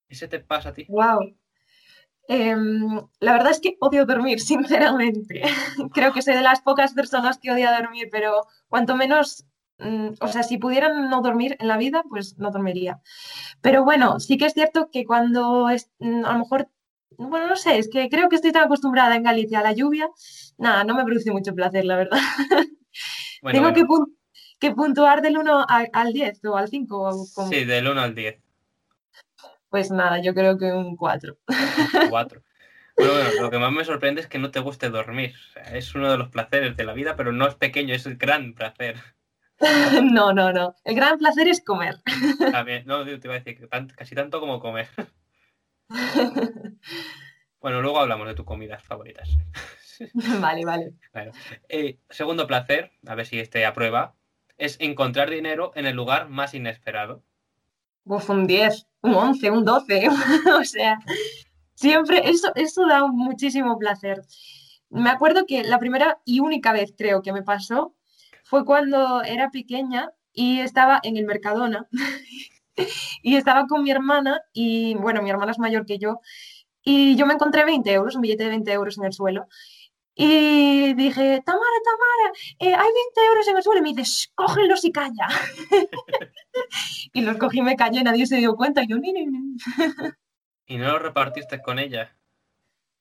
¿Ese 0.07 0.29
te 0.29 0.39
pasa 0.39 0.69
a 0.69 0.73
ti? 0.73 0.85
Wow. 0.87 1.35
La 2.27 3.31
verdad 3.33 3.51
es 3.51 3.59
que 3.59 3.77
odio 3.79 4.05
dormir, 4.05 4.39
sinceramente. 4.41 5.41
Creo 5.93 6.13
que 6.13 6.21
soy 6.21 6.35
de 6.35 6.41
las 6.41 6.61
pocas 6.61 6.93
personas 6.93 7.37
que 7.37 7.51
odia 7.51 7.77
dormir, 7.79 8.09
pero 8.11 8.45
cuanto 8.67 8.95
menos, 8.95 9.45
mm, 9.79 10.09
o 10.19 10.27
sea, 10.27 10.43
si 10.43 10.57
pudieran 10.57 11.09
no 11.09 11.21
dormir 11.21 11.55
en 11.59 11.67
la 11.67 11.77
vida, 11.77 12.03
pues 12.09 12.37
no 12.37 12.51
dormiría. 12.51 12.99
Pero 13.61 13.83
bueno, 13.83 14.19
sí 14.19 14.37
que 14.37 14.45
es 14.45 14.53
cierto 14.53 14.89
que 14.91 15.05
cuando 15.05 15.69
es, 15.69 15.89
mm, 15.99 16.25
a 16.25 16.33
lo 16.33 16.39
mejor, 16.39 16.69
bueno, 17.17 17.47
no 17.47 17.55
sé, 17.55 17.77
es 17.79 17.89
que 17.89 18.09
creo 18.09 18.29
que 18.29 18.35
estoy 18.35 18.51
tan 18.51 18.63
acostumbrada 18.65 19.15
en 19.15 19.23
Galicia 19.23 19.59
a 19.59 19.63
la 19.63 19.71
lluvia, 19.73 20.09
nada, 20.57 20.83
no 20.83 20.93
me 20.95 21.03
produce 21.05 21.31
mucho 21.31 21.53
placer, 21.55 21.85
la 21.85 21.95
verdad. 21.97 22.19
Bueno, 23.41 23.59
Tengo 23.59 23.73
que, 23.73 23.85
pun- 23.85 24.17
que 24.59 24.71
puntuar 24.71 25.21
del 25.21 25.37
1 25.37 25.59
a- 25.67 25.85
al 25.93 26.13
10 26.13 26.43
o 26.45 26.57
al 26.57 26.67
5, 26.67 27.07
o 27.09 27.25
como- 27.33 27.49
sí, 27.49 27.63
del 27.65 27.87
1 27.87 28.01
al 28.01 28.15
10, 28.15 28.41
pues 29.77 29.91
nada, 29.91 30.19
yo 30.19 30.33
creo 30.33 30.57
que 30.57 30.73
un 30.73 30.95
4. 30.95 31.37
4. 32.09 32.41
Bueno, 32.97 33.13
bueno, 33.13 33.41
lo 33.43 33.51
que 33.51 33.59
más 33.59 33.71
me 33.71 33.85
sorprende 33.85 34.21
es 34.21 34.27
que 34.27 34.39
no 34.39 34.49
te 34.49 34.59
guste 34.59 34.89
dormir. 34.89 35.35
Es 35.71 35.93
uno 35.93 36.09
de 36.09 36.17
los 36.17 36.29
placeres 36.29 36.75
de 36.75 36.83
la 36.83 36.93
vida, 36.93 37.15
pero 37.15 37.31
no 37.31 37.47
es 37.47 37.53
pequeño, 37.53 37.93
es 37.93 38.07
el 38.07 38.17
gran 38.17 38.55
placer. 38.55 38.95
No, 40.03 40.33
no, 40.33 40.51
no. 40.51 40.75
El 40.83 40.95
gran 40.95 41.19
placer 41.19 41.47
es 41.47 41.63
comer. 41.63 41.95
También, 42.51 42.87
no, 42.87 43.05
te 43.05 43.11
iba 43.23 43.35
a 43.35 43.37
decir 43.39 43.59
que 43.59 43.67
tan- 43.67 43.89
casi 43.89 44.15
tanto 44.15 44.39
como 44.39 44.59
comer. 44.59 44.87
Bueno, 47.59 47.81
luego 47.81 47.99
hablamos 47.99 48.27
de 48.27 48.33
tus 48.33 48.45
comidas 48.45 48.81
favoritas. 48.83 49.29
Vale, 50.39 50.65
vale. 50.65 50.93
Bueno, 51.13 51.31
eh, 51.69 51.99
segundo 52.09 52.47
placer, 52.47 52.91
a 53.05 53.13
ver 53.13 53.27
si 53.27 53.39
este 53.39 53.63
aprueba, 53.65 54.15
es 54.57 54.77
encontrar 54.79 55.29
dinero 55.29 55.71
en 55.75 55.85
el 55.85 55.95
lugar 55.95 56.29
más 56.29 56.55
inesperado. 56.55 57.23
Un 58.07 58.47
10, 58.47 58.87
un 59.01 59.13
11, 59.13 59.51
un 59.51 59.65
12. 59.65 60.09
O 60.59 60.63
sea, 60.63 60.99
siempre, 61.75 62.29
eso, 62.29 62.51
eso 62.55 62.87
da 62.87 63.05
muchísimo 63.07 63.77
placer. 63.77 64.21
Me 64.89 65.09
acuerdo 65.09 65.45
que 65.45 65.63
la 65.63 65.79
primera 65.79 66.19
y 66.25 66.39
única 66.39 66.71
vez, 66.71 66.93
creo, 66.97 67.21
que 67.21 67.33
me 67.33 67.43
pasó 67.43 67.93
fue 68.43 68.63
cuando 68.63 69.21
era 69.23 69.51
pequeña 69.51 70.11
y 70.31 70.61
estaba 70.61 70.99
en 71.03 71.17
el 71.17 71.25
Mercadona 71.25 71.87
y 73.23 73.35
estaba 73.35 73.67
con 73.67 73.83
mi 73.83 73.91
hermana 73.91 74.41
y, 74.53 74.95
bueno, 74.95 75.21
mi 75.21 75.29
hermana 75.29 75.51
es 75.51 75.59
mayor 75.59 75.85
que 75.85 75.97
yo 75.97 76.21
y 76.83 77.17
yo 77.17 77.25
me 77.25 77.33
encontré 77.33 77.65
20 77.65 77.91
euros, 77.91 78.15
un 78.15 78.21
billete 78.21 78.45
de 78.45 78.51
20 78.51 78.71
euros 78.71 78.97
en 78.97 79.05
el 79.05 79.13
suelo 79.13 79.47
y 80.17 80.93
dije, 80.95 81.41
Tamara, 81.45 81.77
Tamara, 81.85 82.33
eh, 82.59 82.73
hay 82.75 82.91
20 82.93 83.25
euros 83.29 83.47
en 83.47 83.57
el 83.57 83.63
suelo 83.63 83.79
y 83.79 83.83
me 83.83 83.89
dice, 83.93 84.03
"Shh, 84.03 84.31
cógelos 84.35 84.83
y 84.85 84.91
calla. 84.91 85.27
Y 87.13 87.21
los 87.21 87.37
cogí, 87.37 87.61
me 87.61 87.75
callé, 87.75 88.03
nadie 88.03 88.25
se 88.25 88.37
dio 88.37 88.55
cuenta. 88.55 88.83
Y 88.83 88.87
yo, 88.87 88.97
ni, 88.97 89.13
ni, 89.13 89.25
ni. 89.27 89.57
Y 90.65 90.77
no 90.77 90.91
lo 90.91 90.99
repartiste 90.99 91.61
con 91.61 91.79
ella. 91.79 92.15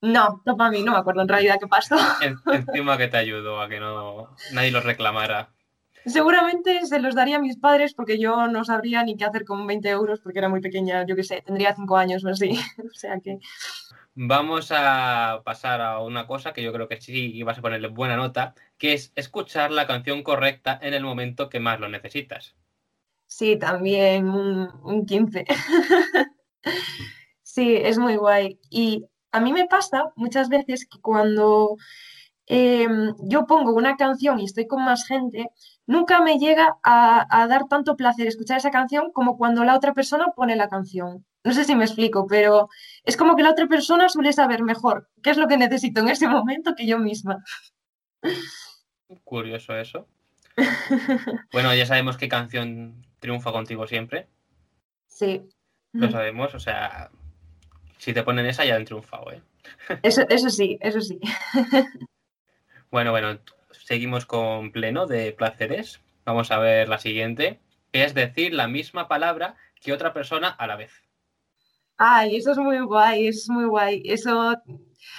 No, 0.03 0.43
no 0.45 0.57
para 0.57 0.71
mí, 0.71 0.83
no 0.83 0.93
me 0.93 0.99
acuerdo 0.99 1.23
en 1.23 1.29
realidad 1.29 1.57
qué 1.59 1.67
pasó. 1.67 1.97
En- 2.21 2.37
encima 2.53 2.97
que 2.99 3.09
te 3.09 3.17
ayudó 3.17 3.61
a 3.61 3.69
que 3.69 3.81
no 3.81 4.35
nadie 4.53 4.71
lo 4.71 4.81
reclamara. 4.81 5.53
Seguramente 6.05 6.85
se 6.87 7.01
los 7.01 7.15
daría 7.15 7.37
a 7.37 7.41
mis 7.41 7.57
padres 7.59 7.93
porque 7.95 8.19
yo 8.19 8.47
no 8.47 8.65
sabría 8.65 9.03
ni 9.03 9.17
qué 9.17 9.25
hacer 9.25 9.45
con 9.45 9.67
20 9.67 9.89
euros 9.89 10.21
porque 10.21 10.39
era 10.39 10.49
muy 10.49 10.61
pequeña, 10.61 11.05
yo 11.07 11.17
qué 11.17 11.25
sé, 11.25 11.43
tendría 11.45 11.75
5 11.75 11.97
años 11.97 12.25
o 12.25 12.29
así. 12.29 12.51
O 12.79 12.95
sea 12.95 13.19
que, 13.21 13.39
Vamos 14.17 14.73
a 14.73 15.43
pasar 15.45 15.81
a 15.81 16.01
una 16.01 16.27
cosa 16.27 16.53
que 16.53 16.63
yo 16.63 16.73
creo 16.73 16.89
que 16.89 17.01
sí 17.01 17.33
ibas 17.37 17.59
a 17.59 17.63
ponerle 17.63 17.89
buena 17.89 18.17
nota, 18.17 18.55
que 18.79 18.95
es 18.95 19.13
escuchar 19.15 19.71
la 19.71 19.87
canción 19.87 20.23
correcta 20.25 20.79
en 20.83 20.95
el 20.95 21.05
momento 21.05 21.49
que 21.49 21.61
más 21.61 21.79
lo 21.81 21.89
necesitas. 21.89 22.57
sí, 23.27 23.59
también 23.59 24.29
un, 24.29 24.71
un 24.85 25.07
15. 25.07 25.45
Sí, 27.43 27.77
es 27.77 27.99
muy 27.99 28.17
guay. 28.17 28.61
Y 28.71 29.07
a 29.33 29.41
mí 29.41 29.53
me 29.53 29.67
pasa 29.67 30.13
muchas 30.17 30.49
veces 30.49 30.87
que 30.87 31.01
cuando 31.01 31.77
em, 32.47 33.15
yo 33.21 33.47
pongo 33.47 33.73
una 33.75 33.97
canción 33.97 34.41
y 34.41 34.45
estoy 34.47 34.67
con 34.67 34.85
más 34.85 35.07
gente, 35.07 35.51
nunca 35.87 36.21
me 36.23 36.39
llega 36.39 36.77
a 36.83 37.47
dar 37.49 37.69
tanto 37.69 37.97
placer 37.97 38.27
escuchar 38.27 38.59
esa 38.59 38.71
canción 38.71 39.13
como 39.13 39.39
cuando 39.39 39.65
la 39.65 39.77
otra 39.77 39.95
persona 39.95 40.29
pone 40.37 40.57
la 40.57 40.69
canción. 40.69 41.25
No 41.47 41.53
sé 41.53 41.65
si 41.65 41.77
me 41.77 41.85
explico, 41.85 42.27
pero 42.27 42.69
es 43.05 43.17
como 43.17 43.37
que 43.37 43.45
la 43.45 43.53
otra 43.53 43.69
persona 43.69 44.09
suele 44.09 44.33
saber 44.33 44.65
mejor 44.65 45.09
qué 45.23 45.31
es 45.31 45.37
lo 45.37 45.47
que 45.47 45.57
necesito 45.57 46.01
en 46.01 46.09
ese 46.09 46.27
momento 46.27 46.75
que 46.75 46.89
yo 46.89 46.99
misma. 46.99 47.45
Curioso 49.23 49.77
eso. 49.77 50.09
Bueno, 51.53 51.73
ya 51.73 51.87
sabemos 51.87 52.17
qué 52.17 52.29
canción 52.29 53.07
triunfa 53.21 53.53
contigo 53.53 53.87
siempre. 53.87 54.27
Sí, 55.07 55.49
Lo 55.93 56.11
sabemos, 56.11 56.53
o 56.57 56.59
sea, 56.59 57.11
si 57.99 58.13
te 58.13 58.25
ponen 58.25 58.47
esa 58.47 58.65
ya 58.65 58.75
han 58.75 58.85
triunfado, 58.85 59.31
¿eh? 59.31 59.41
eso, 60.03 60.23
eso 60.29 60.51
sí, 60.51 60.79
eso 60.81 61.01
sí. 61.01 61.21
Bueno, 62.91 63.13
bueno, 63.13 63.39
seguimos 63.71 64.27
con 64.27 64.73
pleno 64.73 65.07
de 65.07 65.33
placeres. 65.33 66.01
Vamos 66.25 66.51
a 66.51 66.59
ver 66.59 66.89
la 66.89 66.99
siguiente, 66.99 67.61
que 67.93 68.03
es 68.03 68.15
decir 68.15 68.53
la 68.53 68.67
misma 68.67 69.07
palabra 69.07 69.55
que 69.81 69.93
otra 69.93 70.13
persona 70.13 70.49
a 70.49 70.67
la 70.67 70.77
vez. 70.77 71.06
Ay, 71.99 72.37
eso 72.37 72.53
es 72.53 72.59
muy 72.59 72.79
guay, 72.81 73.27
eso 73.27 73.41
es 73.41 73.49
muy 73.49 73.65
guay. 73.67 74.03
Eso, 74.05 74.55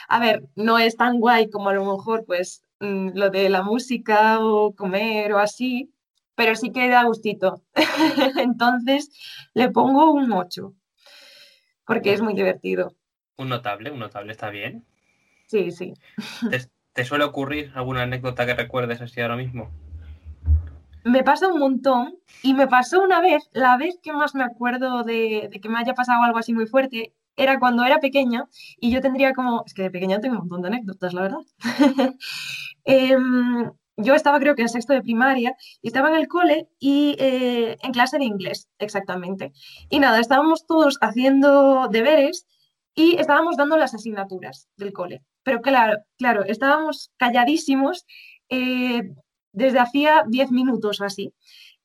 a 0.07 0.19
ver, 0.19 0.43
no 0.55 0.77
es 0.77 0.95
tan 0.95 1.19
guay 1.19 1.49
como 1.49 1.69
a 1.69 1.73
lo 1.73 1.85
mejor, 1.85 2.25
pues, 2.25 2.63
mm, 2.79 3.09
lo 3.15 3.29
de 3.29 3.49
la 3.49 3.63
música 3.63 4.39
o 4.39 4.73
comer 4.75 5.33
o 5.33 5.39
así, 5.39 5.91
pero 6.35 6.55
sí 6.55 6.71
que 6.71 6.87
da 6.89 7.03
gustito. 7.03 7.63
Entonces, 8.37 9.09
le 9.53 9.69
pongo 9.71 10.11
un 10.11 10.31
8, 10.31 10.73
porque 11.85 12.13
es 12.13 12.21
muy 12.21 12.33
divertido. 12.33 12.93
Un 13.37 13.49
notable, 13.49 13.91
un 13.91 13.99
notable 13.99 14.31
está 14.31 14.49
bien. 14.49 14.85
Sí, 15.47 15.71
sí. 15.71 15.93
¿Te, 16.49 16.59
te 16.93 17.05
suele 17.05 17.23
ocurrir 17.23 17.71
alguna 17.75 18.03
anécdota 18.03 18.45
que 18.45 18.53
recuerdes 18.53 19.01
así 19.01 19.21
ahora 19.21 19.37
mismo? 19.37 19.71
Me 21.07 21.23
pasa 21.23 21.47
un 21.47 21.59
montón 21.59 22.19
y 22.43 22.53
me 22.53 22.67
pasó 22.67 23.01
una 23.01 23.21
vez, 23.21 23.49
la 23.53 23.77
vez 23.77 23.97
que 24.03 24.11
más 24.11 24.35
me 24.35 24.43
acuerdo 24.43 25.03
de, 25.03 25.49
que 25.61 25.69
me 25.69 25.79
haya 25.79 25.93
pasado 25.93 26.21
algo 26.23 26.37
así 26.37 26.53
muy 26.53 26.67
fuerte, 26.67 27.13
era 27.37 27.59
cuando 27.59 27.85
era 27.85 27.99
pequeña 27.99 28.45
y 28.79 28.91
yo 28.91 28.99
tendría 28.99 29.33
como, 29.33 29.63
es 29.65 29.73
que 29.73 29.83
de 29.83 29.91
pequeña 29.91 30.19
tengo 30.19 30.35
un 30.35 30.41
montón 30.41 30.63
de 30.63 30.67
anécdotas, 30.67 31.13
la 31.13 31.21
verdad. 31.21 31.39
Em, 32.89 33.69
yo 33.97 34.15
estaba 34.15 34.39
creo 34.39 34.55
que 34.55 34.61
en 34.61 34.69
sexto 34.69 34.93
de 34.93 35.01
primaria 35.01 35.55
y 35.81 35.87
estaba 35.87 36.09
en 36.09 36.15
el 36.15 36.27
cole 36.29 36.69
y 36.79 37.17
eh, 37.19 37.77
en 37.81 37.91
clase 37.91 38.17
de 38.17 38.23
inglés, 38.25 38.69
exactamente. 38.79 39.51
Y 39.89 39.99
nada, 39.99 40.19
estábamos 40.19 40.65
todos 40.65 40.97
haciendo 41.01 41.89
deberes 41.89 42.47
y 42.95 43.17
estábamos 43.17 43.57
dando 43.57 43.77
las 43.77 43.93
asignaturas 43.93 44.69
del 44.77 44.93
cole. 44.93 45.21
Pero 45.43 45.61
claro, 45.61 45.97
claro, 46.17 46.43
estábamos 46.45 47.11
calladísimos 47.17 48.05
eh, 48.49 49.03
desde 49.57 49.79
hacía 49.79 50.23
10 50.27 50.51
minutos 50.51 51.01
o 51.01 51.05
así. 51.05 51.33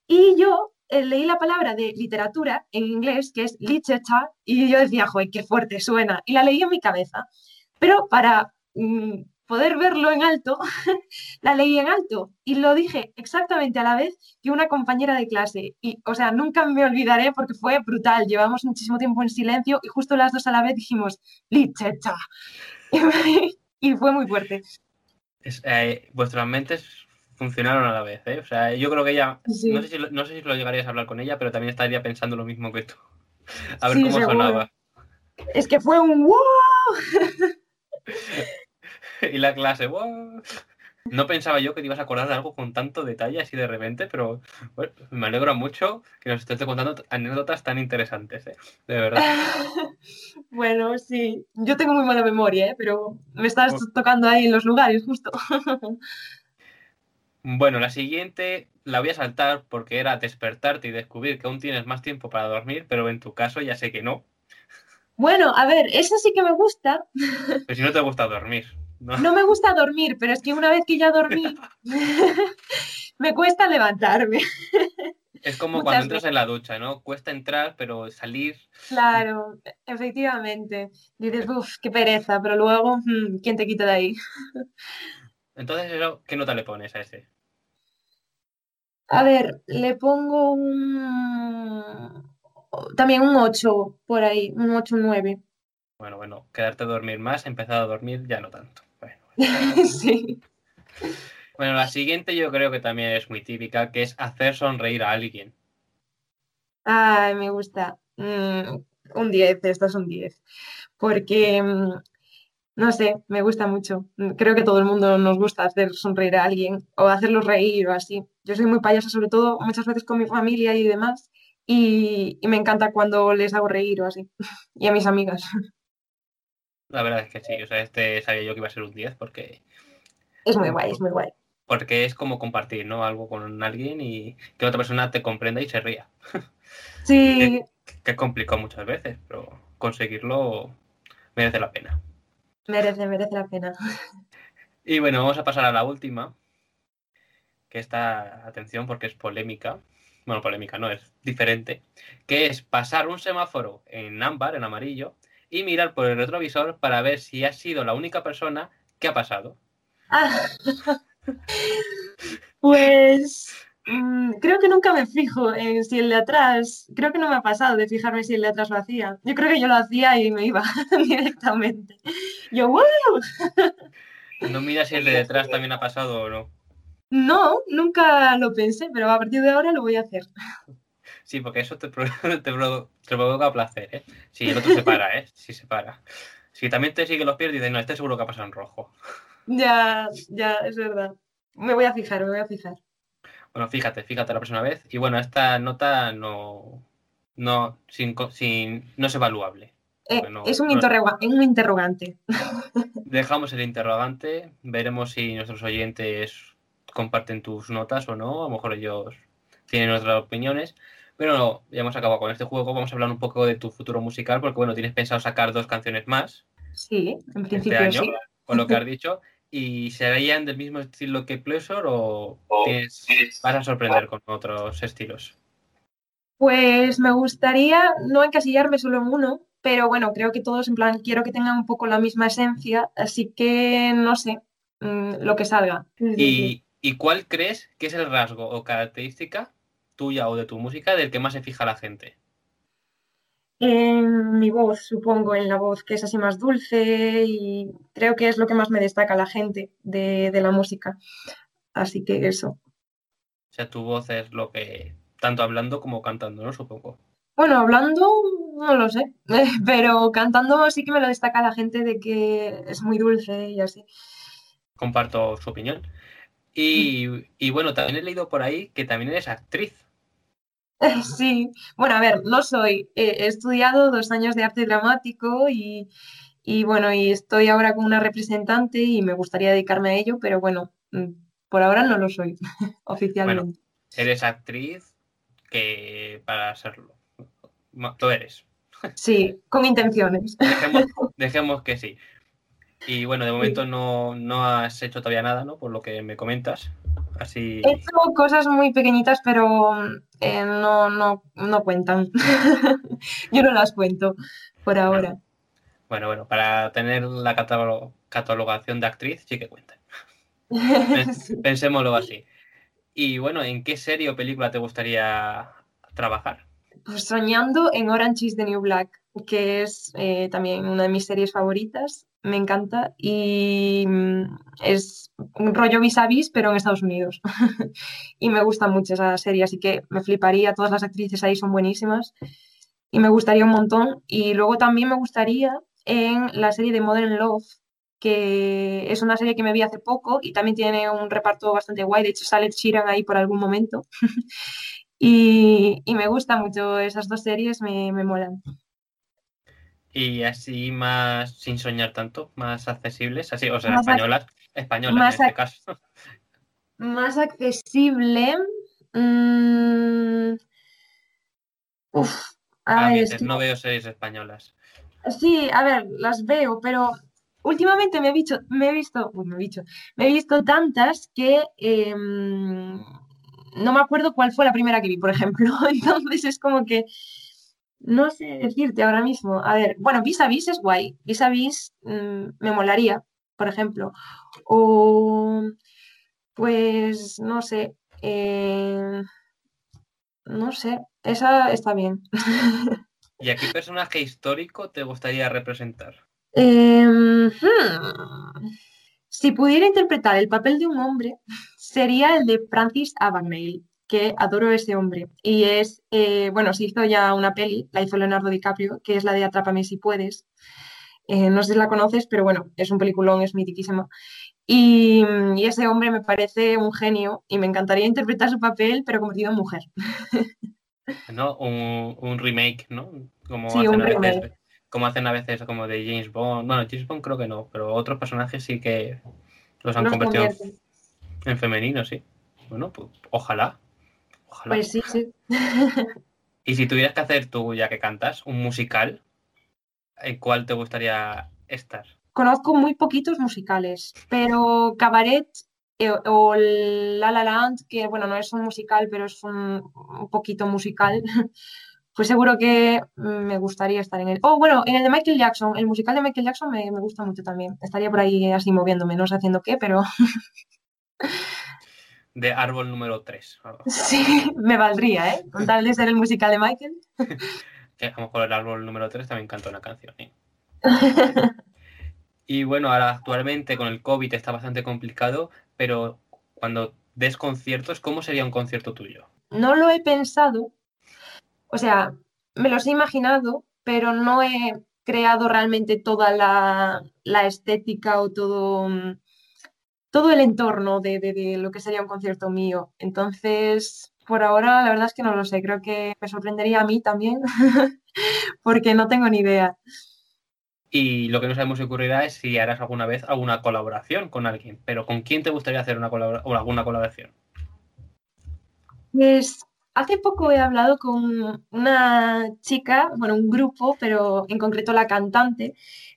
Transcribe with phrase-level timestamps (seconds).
[0.07, 4.79] Y yo eh, leí la palabra de literatura en inglés, que es literature, y yo
[4.79, 6.21] decía, joder, qué fuerte suena.
[6.27, 7.27] Y la leí en mi cabeza.
[7.79, 10.59] Pero para mm, poder verlo en alto,
[11.43, 15.27] la leí en alto y lo dije exactamente a la vez que una compañera de
[15.27, 15.77] clase.
[15.81, 18.27] Y, o sea, nunca me olvidaré porque fue brutal.
[18.27, 22.17] Llevamos muchísimo tiempo en silencio y justo las dos a la vez dijimos, literature.
[23.85, 24.63] Y fue muy fuerte.
[25.41, 26.87] Es, eh, vuestras mentes
[27.35, 28.39] funcionaron a la vez, ¿eh?
[28.41, 29.71] O sea, yo creo que ella, Sí.
[29.73, 31.71] no sé, si lo, no sé si lo llegarías a hablar con ella, pero también
[31.71, 32.95] estaría pensando lo mismo que tú.
[33.81, 34.33] A ver Sí, cómo seguro.
[34.39, 34.71] sonaba.
[35.55, 36.37] Es que fue un wow.
[39.33, 40.43] Y la clase, ¡wow!
[41.07, 43.67] No pensaba yo que te ibas a acordar de algo con tanto detalle así de
[43.67, 44.41] repente, pero
[44.77, 48.57] bueno, me alegro mucho que nos estés contando anécdotas tan interesantes, ¿eh?
[48.87, 49.21] de verdad.
[50.51, 52.75] bueno, sí, yo tengo muy mala memoria, ¿eh?
[52.79, 55.33] pero me estás tocando ahí en los lugares justo.
[57.43, 61.87] Bueno, la siguiente la voy a saltar porque era despertarte y descubrir que aún tienes
[61.87, 64.25] más tiempo para dormir, pero en tu caso ya sé que no.
[65.17, 67.05] Bueno, a ver, esa sí que me gusta.
[67.67, 68.67] Pero si no te gusta dormir.
[68.99, 69.35] No.
[69.35, 71.57] me gusta dormir, pero es que una vez que ya dormí,
[73.19, 74.41] me cuesta levantarme.
[75.43, 77.03] Es como cuando entras en la ducha, ¿no?
[77.03, 78.57] Cuesta entrar, pero salir.
[78.89, 80.91] Claro, efectivamente.
[81.19, 84.15] Dices, uff, qué pereza, pero luego, mm, ¿quién te quita de ahí?
[85.57, 85.93] Entonces,
[86.27, 87.29] ¿qué nota le pones a ese?
[89.13, 92.25] A ver, le pongo un.
[92.97, 95.39] También un 8 por ahí, un 8, un 9.
[95.99, 98.81] Bueno, bueno, quedarte a dormir más, empezar a dormir ya no tanto.
[99.85, 100.41] sí.
[101.59, 105.11] Bueno, la siguiente yo creo que también es muy típica, que es hacer sonreír a
[105.11, 105.53] alguien.
[106.85, 107.99] Ay, me gusta.
[108.17, 108.79] Mm,
[109.15, 110.41] un 10, esto es un 10.
[110.97, 112.03] Porque, mm,
[112.75, 114.07] no sé, me gusta mucho.
[114.39, 117.93] Creo que todo el mundo nos gusta hacer sonreír a alguien o hacerlos reír o
[117.93, 118.25] así.
[118.45, 121.31] Yo soy muy payasa, sobre todo muchas veces con mi familia y demás.
[121.67, 124.29] Y, y me encanta cuando les hago reír o así.
[124.75, 125.45] y a mis amigas.
[126.89, 128.93] La verdad es que sí, o sea, este sabía yo que iba a ser un
[128.93, 129.63] 10 porque...
[130.45, 131.31] Es muy guay, es muy guay.
[131.67, 133.05] Porque es como compartir, ¿no?
[133.05, 136.09] Algo con alguien y que otra persona te comprenda y se ría.
[137.05, 137.63] Sí.
[138.05, 140.71] que, es complicado muchas veces, pero conseguirlo
[141.35, 142.03] merece la pena.
[142.69, 143.73] Merece, merece la pena.
[144.85, 146.35] Y bueno, vamos a pasar a la última,
[147.69, 149.81] que está, atención, porque es polémica.
[150.27, 151.83] Bueno, polémica no, es diferente.
[152.27, 155.17] Que es pasar un semáforo en ámbar, en amarillo,
[155.51, 159.15] y mirar por el retrovisor para ver si has sido la única persona que ha
[159.15, 159.57] pasado.
[160.09, 160.47] Ah.
[162.61, 163.55] pues
[163.87, 167.37] mm, creo que nunca me fijo en si el de atrás, creo que no me
[167.37, 169.19] ha pasado de fijarme si el de atrás lo hacía.
[169.25, 170.63] Yo creo que yo lo hacía y me iba
[171.07, 171.97] directamente.
[172.51, 172.83] Yo, ¡wow!
[174.51, 176.51] ¿No miras si el de detrás también ha pasado o no?
[177.11, 180.23] No, nunca lo pensé, pero a partir de ahora lo voy a hacer.
[181.25, 181.89] Sí, porque eso te,
[182.43, 182.53] te,
[183.09, 184.05] provoca placer, ¿eh?
[184.31, 185.27] Si el otro se para, ¿eh?
[185.35, 186.03] Si se para.
[186.53, 188.93] Si también te sigue los pies, dices, no, este seguro que ha pasado en rojo.
[189.47, 191.13] Ya, ya, es verdad.
[191.55, 192.75] Me voy a fijar, me voy a fijar.
[193.55, 194.85] Bueno, fíjate, fíjate la próxima vez.
[194.91, 196.83] Y bueno, esta nota no,
[197.37, 199.73] no, sin, sin, no es evaluable.
[200.09, 202.17] Eh, es un, un interrogante.
[202.95, 206.57] Dejamos el interrogante, veremos si nuestros oyentes
[206.93, 209.15] comparten tus notas o no, a lo mejor ellos
[209.67, 210.75] tienen otras opiniones.
[211.17, 212.75] Pero ya hemos acabado con este juego.
[212.75, 215.67] Vamos a hablar un poco de tu futuro musical, porque bueno, tienes pensado sacar dos
[215.67, 216.47] canciones más.
[216.73, 218.13] Sí, en este principio este año, sí.
[218.45, 219.21] Con lo que has dicho.
[219.55, 225.39] ¿Y serían del mismo estilo que Pleasure o vas a sorprender con otros estilos?
[226.39, 231.01] Pues me gustaría no encasillarme solo en uno, pero bueno, creo que todos en plan
[231.01, 234.41] quiero que tengan un poco la misma esencia, así que no sé
[234.81, 235.85] mm, lo que salga.
[235.99, 239.53] ¿Y, ¿Y cuál crees que es el rasgo o característica
[239.97, 242.17] tuya o de tu música del que más se fija la gente?
[243.65, 248.27] En mi voz, supongo, en la voz que es así más dulce y creo que
[248.27, 250.99] es lo que más me destaca la gente de, la música.
[251.73, 252.49] Así que eso.
[252.49, 256.53] O sea, tu voz es lo que, tanto hablando como cantando, ¿no?
[256.53, 256.99] Supongo.
[257.37, 258.11] Bueno, hablando
[258.57, 259.13] no lo sé,
[259.65, 263.61] pero cantando sí que me lo destaca la gente de que es muy dulce y
[263.61, 263.85] así.
[264.75, 265.87] Comparto su opinión.
[266.53, 269.87] Y, y bueno, también he leído por ahí que también eres actriz.
[271.17, 272.89] Sí, bueno, a ver, no soy.
[272.95, 275.89] he estudiado dos años de arte dramático y,
[276.65, 280.73] bueno, y estoy ahora con una representante y me gustaría dedicarme a ello, pero bueno,
[280.91, 281.13] mm,
[281.49, 282.37] por ahora no lo soy
[282.85, 283.61] oficialmente.
[283.97, 284.95] eres actriz
[285.51, 286.95] que para serlo.
[287.99, 288.45] Tú eres.
[288.95, 290.37] Sí, con intenciones.
[291.17, 291.97] Dejemos, que sí.
[292.87, 295.59] Y bueno, de momento no, no has hecho todavía nada, ¿no?
[295.59, 296.73] Por lo que me comentas.
[297.35, 299.75] He hecho cosas muy pequeñitas, pero
[300.21, 302.11] eh, no, no, no cuentan.
[303.33, 304.15] Yo no las cuento
[304.65, 305.17] por ahora.
[305.89, 307.35] Bueno, bueno, para tener la
[308.09, 309.79] catalogación de actriz sí que cuentan.
[311.43, 312.25] Pensémoslo así.
[312.95, 315.51] Y bueno, ¿en qué serie o película te gustaría
[315.95, 316.47] trabajar?
[316.85, 321.07] Pues soñando en Orange is the New Black, que es eh, también una de mis
[321.07, 326.83] series favoritas me encanta y mm, es un rollo vis a vis, pero en Estados
[326.83, 327.21] Unidos.
[328.19, 331.53] y me gusta mucho esa serie, así que me fliparía, todas las actrices ahí son
[331.53, 332.15] buenísimas
[332.91, 334.03] y me gustaría un montón.
[334.07, 337.45] Y luego también me gustaría en la serie de Modern Love,
[337.99, 341.85] que es una serie que me vi hace poco y también tiene un reparto bastante
[341.85, 342.03] guay.
[342.03, 343.83] De hecho, sale Sheeran ahí por algún momento.
[344.99, 348.43] y, me gusta mucho esas dos series, me, me molan.
[349.93, 355.35] Y así más, sin soñar tanto, más accesibles, así, o sea, españolas, españolas en este
[355.35, 355.81] caso.
[356.79, 358.37] Más accesible.
[358.95, 360.35] Mm,
[361.93, 362.33] uf,
[362.65, 364.55] a, veces no veo series españolas.
[365.21, 366.93] Sí, a ver, las veo, pero
[367.43, 369.63] últimamente me he visto, me he visto, me he visto,
[369.97, 372.81] me he visto tantas que em,
[373.57, 375.47] no me acuerdo cuál fue la primera que vi, por ejemplo.
[375.71, 376.85] Entonces es como que
[377.83, 379.45] no sé decirte ahora mismo.
[379.45, 380.97] A ver, bueno, Vis a Vis es guay.
[381.05, 383.03] Vis a Vis me molaría,
[383.37, 383.93] por ejemplo.
[384.45, 385.43] O
[386.35, 387.77] pues no sé.
[388.03, 389.03] Eh,
[390.25, 392.03] no sé, esa está bien.
[393.19, 395.95] ¿Y a qué personaje histórico te gustaría representar?
[396.35, 398.49] Em, hmm,
[399.09, 401.17] si pudiera interpretar el papel de un hombre,
[401.57, 403.63] sería el de Francis Abagnale,
[403.93, 405.09] que adoro a ese hombre.
[405.23, 409.05] Y es, eh, bueno, se hizo ya una peli, la hizo Leonardo DiCaprio, que es
[409.05, 410.25] la de Atrápame si puedes.
[411.09, 413.89] Eh, no sé si la conoces, pero bueno, es un peliculón, es mitiquísima.
[414.47, 415.05] Y,
[415.37, 419.31] y, ese hombre me parece un genio y me encantaría interpretar su papel, pero convertido
[419.31, 419.61] en mujer.
[421.13, 421.37] ¿No?
[421.37, 422.93] Un, remake, ¿no?
[423.29, 424.33] Como hacen a veces,
[424.71, 426.49] como hacen a veces como de James Bond.
[426.49, 429.01] Bueno, James Bond creo que no, pero otros personajes sí que
[429.61, 430.29] los han convertido
[431.27, 432.03] en femenino, sí.
[432.49, 433.59] Bueno, pues ojalá.
[434.33, 434.55] Ojalá.
[434.55, 435.13] Pues sí, sí.
[436.45, 439.03] y si tuvieras que hacer tú, ya que cantas, un musical,
[439.99, 441.85] ¿en cuál te gustaría estar?
[442.15, 445.29] Conozco muy poquitos musicales, pero Cabaret
[445.79, 449.71] eh, o La La Land, que bueno, no es un musical, pero es un,
[450.11, 451.03] poquito musical,
[451.95, 454.19] pues seguro que me gustaría estar en él.
[454.23, 457.23] Oh, bueno, en el de Michael Jackson, el musical de Michael Jackson me, gusta mucho
[457.23, 457.59] también.
[457.61, 459.83] Estaría por ahí así moviéndome, no sé haciendo qué, pero...
[462.15, 463.41] de árbol número 3.
[463.67, 465.25] Sí, me valdría, ¿eh?
[465.31, 466.75] Con tal de ser el musical de Michael.
[467.77, 469.95] que a lo mejor el árbol número 3 también canta una canción.
[469.99, 470.13] ¿eh?
[472.27, 475.99] y bueno, ahora actualmente con el COVID está bastante complicado, pero
[476.35, 479.09] cuando des conciertos, ¿cómo sería un concierto tuyo?
[479.31, 480.53] No lo he pensado,
[481.49, 481.95] o sea,
[482.35, 484.53] me los he imaginado, pero no he
[484.85, 488.69] creado realmente toda la, estética o todo,
[489.93, 492.73] todo el entorno de, lo que sería un concierto mío.
[492.79, 495.43] Entonces, por ahora, la verdad es que no lo sé.
[495.43, 497.21] Creo que me sorprendería a mí también,
[498.43, 499.57] porque no tengo ni idea.
[500.71, 504.27] Y lo que no sabemos si ocurrirá es si harás alguna vez alguna colaboración con
[504.27, 504.59] alguien.
[504.65, 507.13] Pero ¿con quién te gustaría hacer una o alguna colaboración?
[508.93, 514.87] Pues hace poco he hablado con una chica, bueno, un grupo, pero en concreto la
[514.87, 515.55] cantante,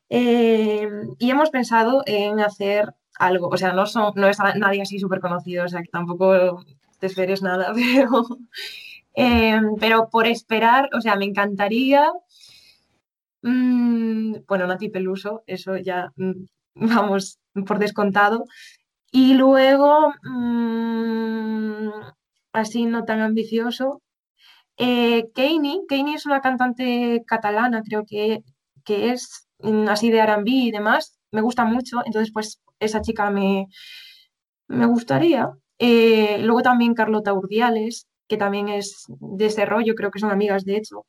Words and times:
eh, 0.10 0.90
y 1.18 1.32
hemos 1.32 1.50
pensado 1.50 2.04
en 2.06 2.42
hacer 2.42 2.94
algo. 3.20 3.48
O 3.50 3.58
sea, 3.58 3.74
no, 3.74 3.86
son, 3.86 4.14
no 4.16 4.28
es 4.28 4.38
nadie 4.40 4.82
así 4.82 5.00
súper 5.00 5.20
conocido, 5.20 5.66
o 5.66 5.68
sea, 5.68 5.82
que 5.82 5.90
tampoco 5.90 6.64
te 7.00 7.08
esperes 7.08 7.42
nada, 7.42 7.74
pero, 7.76 8.26
eh, 9.16 9.62
pero 9.80 10.10
por 10.10 10.28
esperar, 10.28 10.90
o 10.94 11.02
sea, 11.02 11.16
me 11.16 11.26
encantaría 11.26 12.12
Mm, 13.46 14.38
bueno, 14.48 14.66
Nati 14.68 14.90
Peluso, 14.90 15.44
eso 15.46 15.78
ya 15.78 16.12
mm, 16.16 16.46
vamos 16.76 17.40
por 17.68 17.78
descontado. 17.80 18.46
Y 19.12 19.36
luego, 19.36 20.14
mm, 20.24 21.90
así 22.54 22.86
no 22.86 23.06
tan 23.06 23.22
ambicioso, 23.22 24.02
eh, 24.78 25.32
Keini, 25.36 25.86
es 26.16 26.26
una 26.26 26.42
cantante 26.42 27.24
catalana, 27.28 27.84
creo 27.84 28.06
que, 28.08 28.44
que 28.86 29.12
es 29.12 29.48
así 29.90 30.12
de 30.12 30.20
R&B 30.20 30.52
y 30.52 30.72
demás, 30.72 31.20
me 31.32 31.42
gusta 31.42 31.66
mucho, 31.66 32.02
entonces 32.06 32.32
pues 32.34 32.62
esa 32.80 33.02
chica 33.02 33.30
me, 33.30 33.68
me 34.68 34.86
gustaría. 34.86 35.50
Eh, 35.80 36.38
luego 36.40 36.62
también 36.62 36.94
Carlota 36.94 37.34
Urdiales, 37.34 38.08
que 38.28 38.38
también 38.38 38.70
es 38.70 39.06
de 39.08 39.46
ese 39.46 39.66
rollo, 39.66 39.96
creo 39.96 40.12
que 40.12 40.20
son 40.20 40.32
amigas 40.32 40.66
de 40.66 40.78
hecho, 40.78 41.06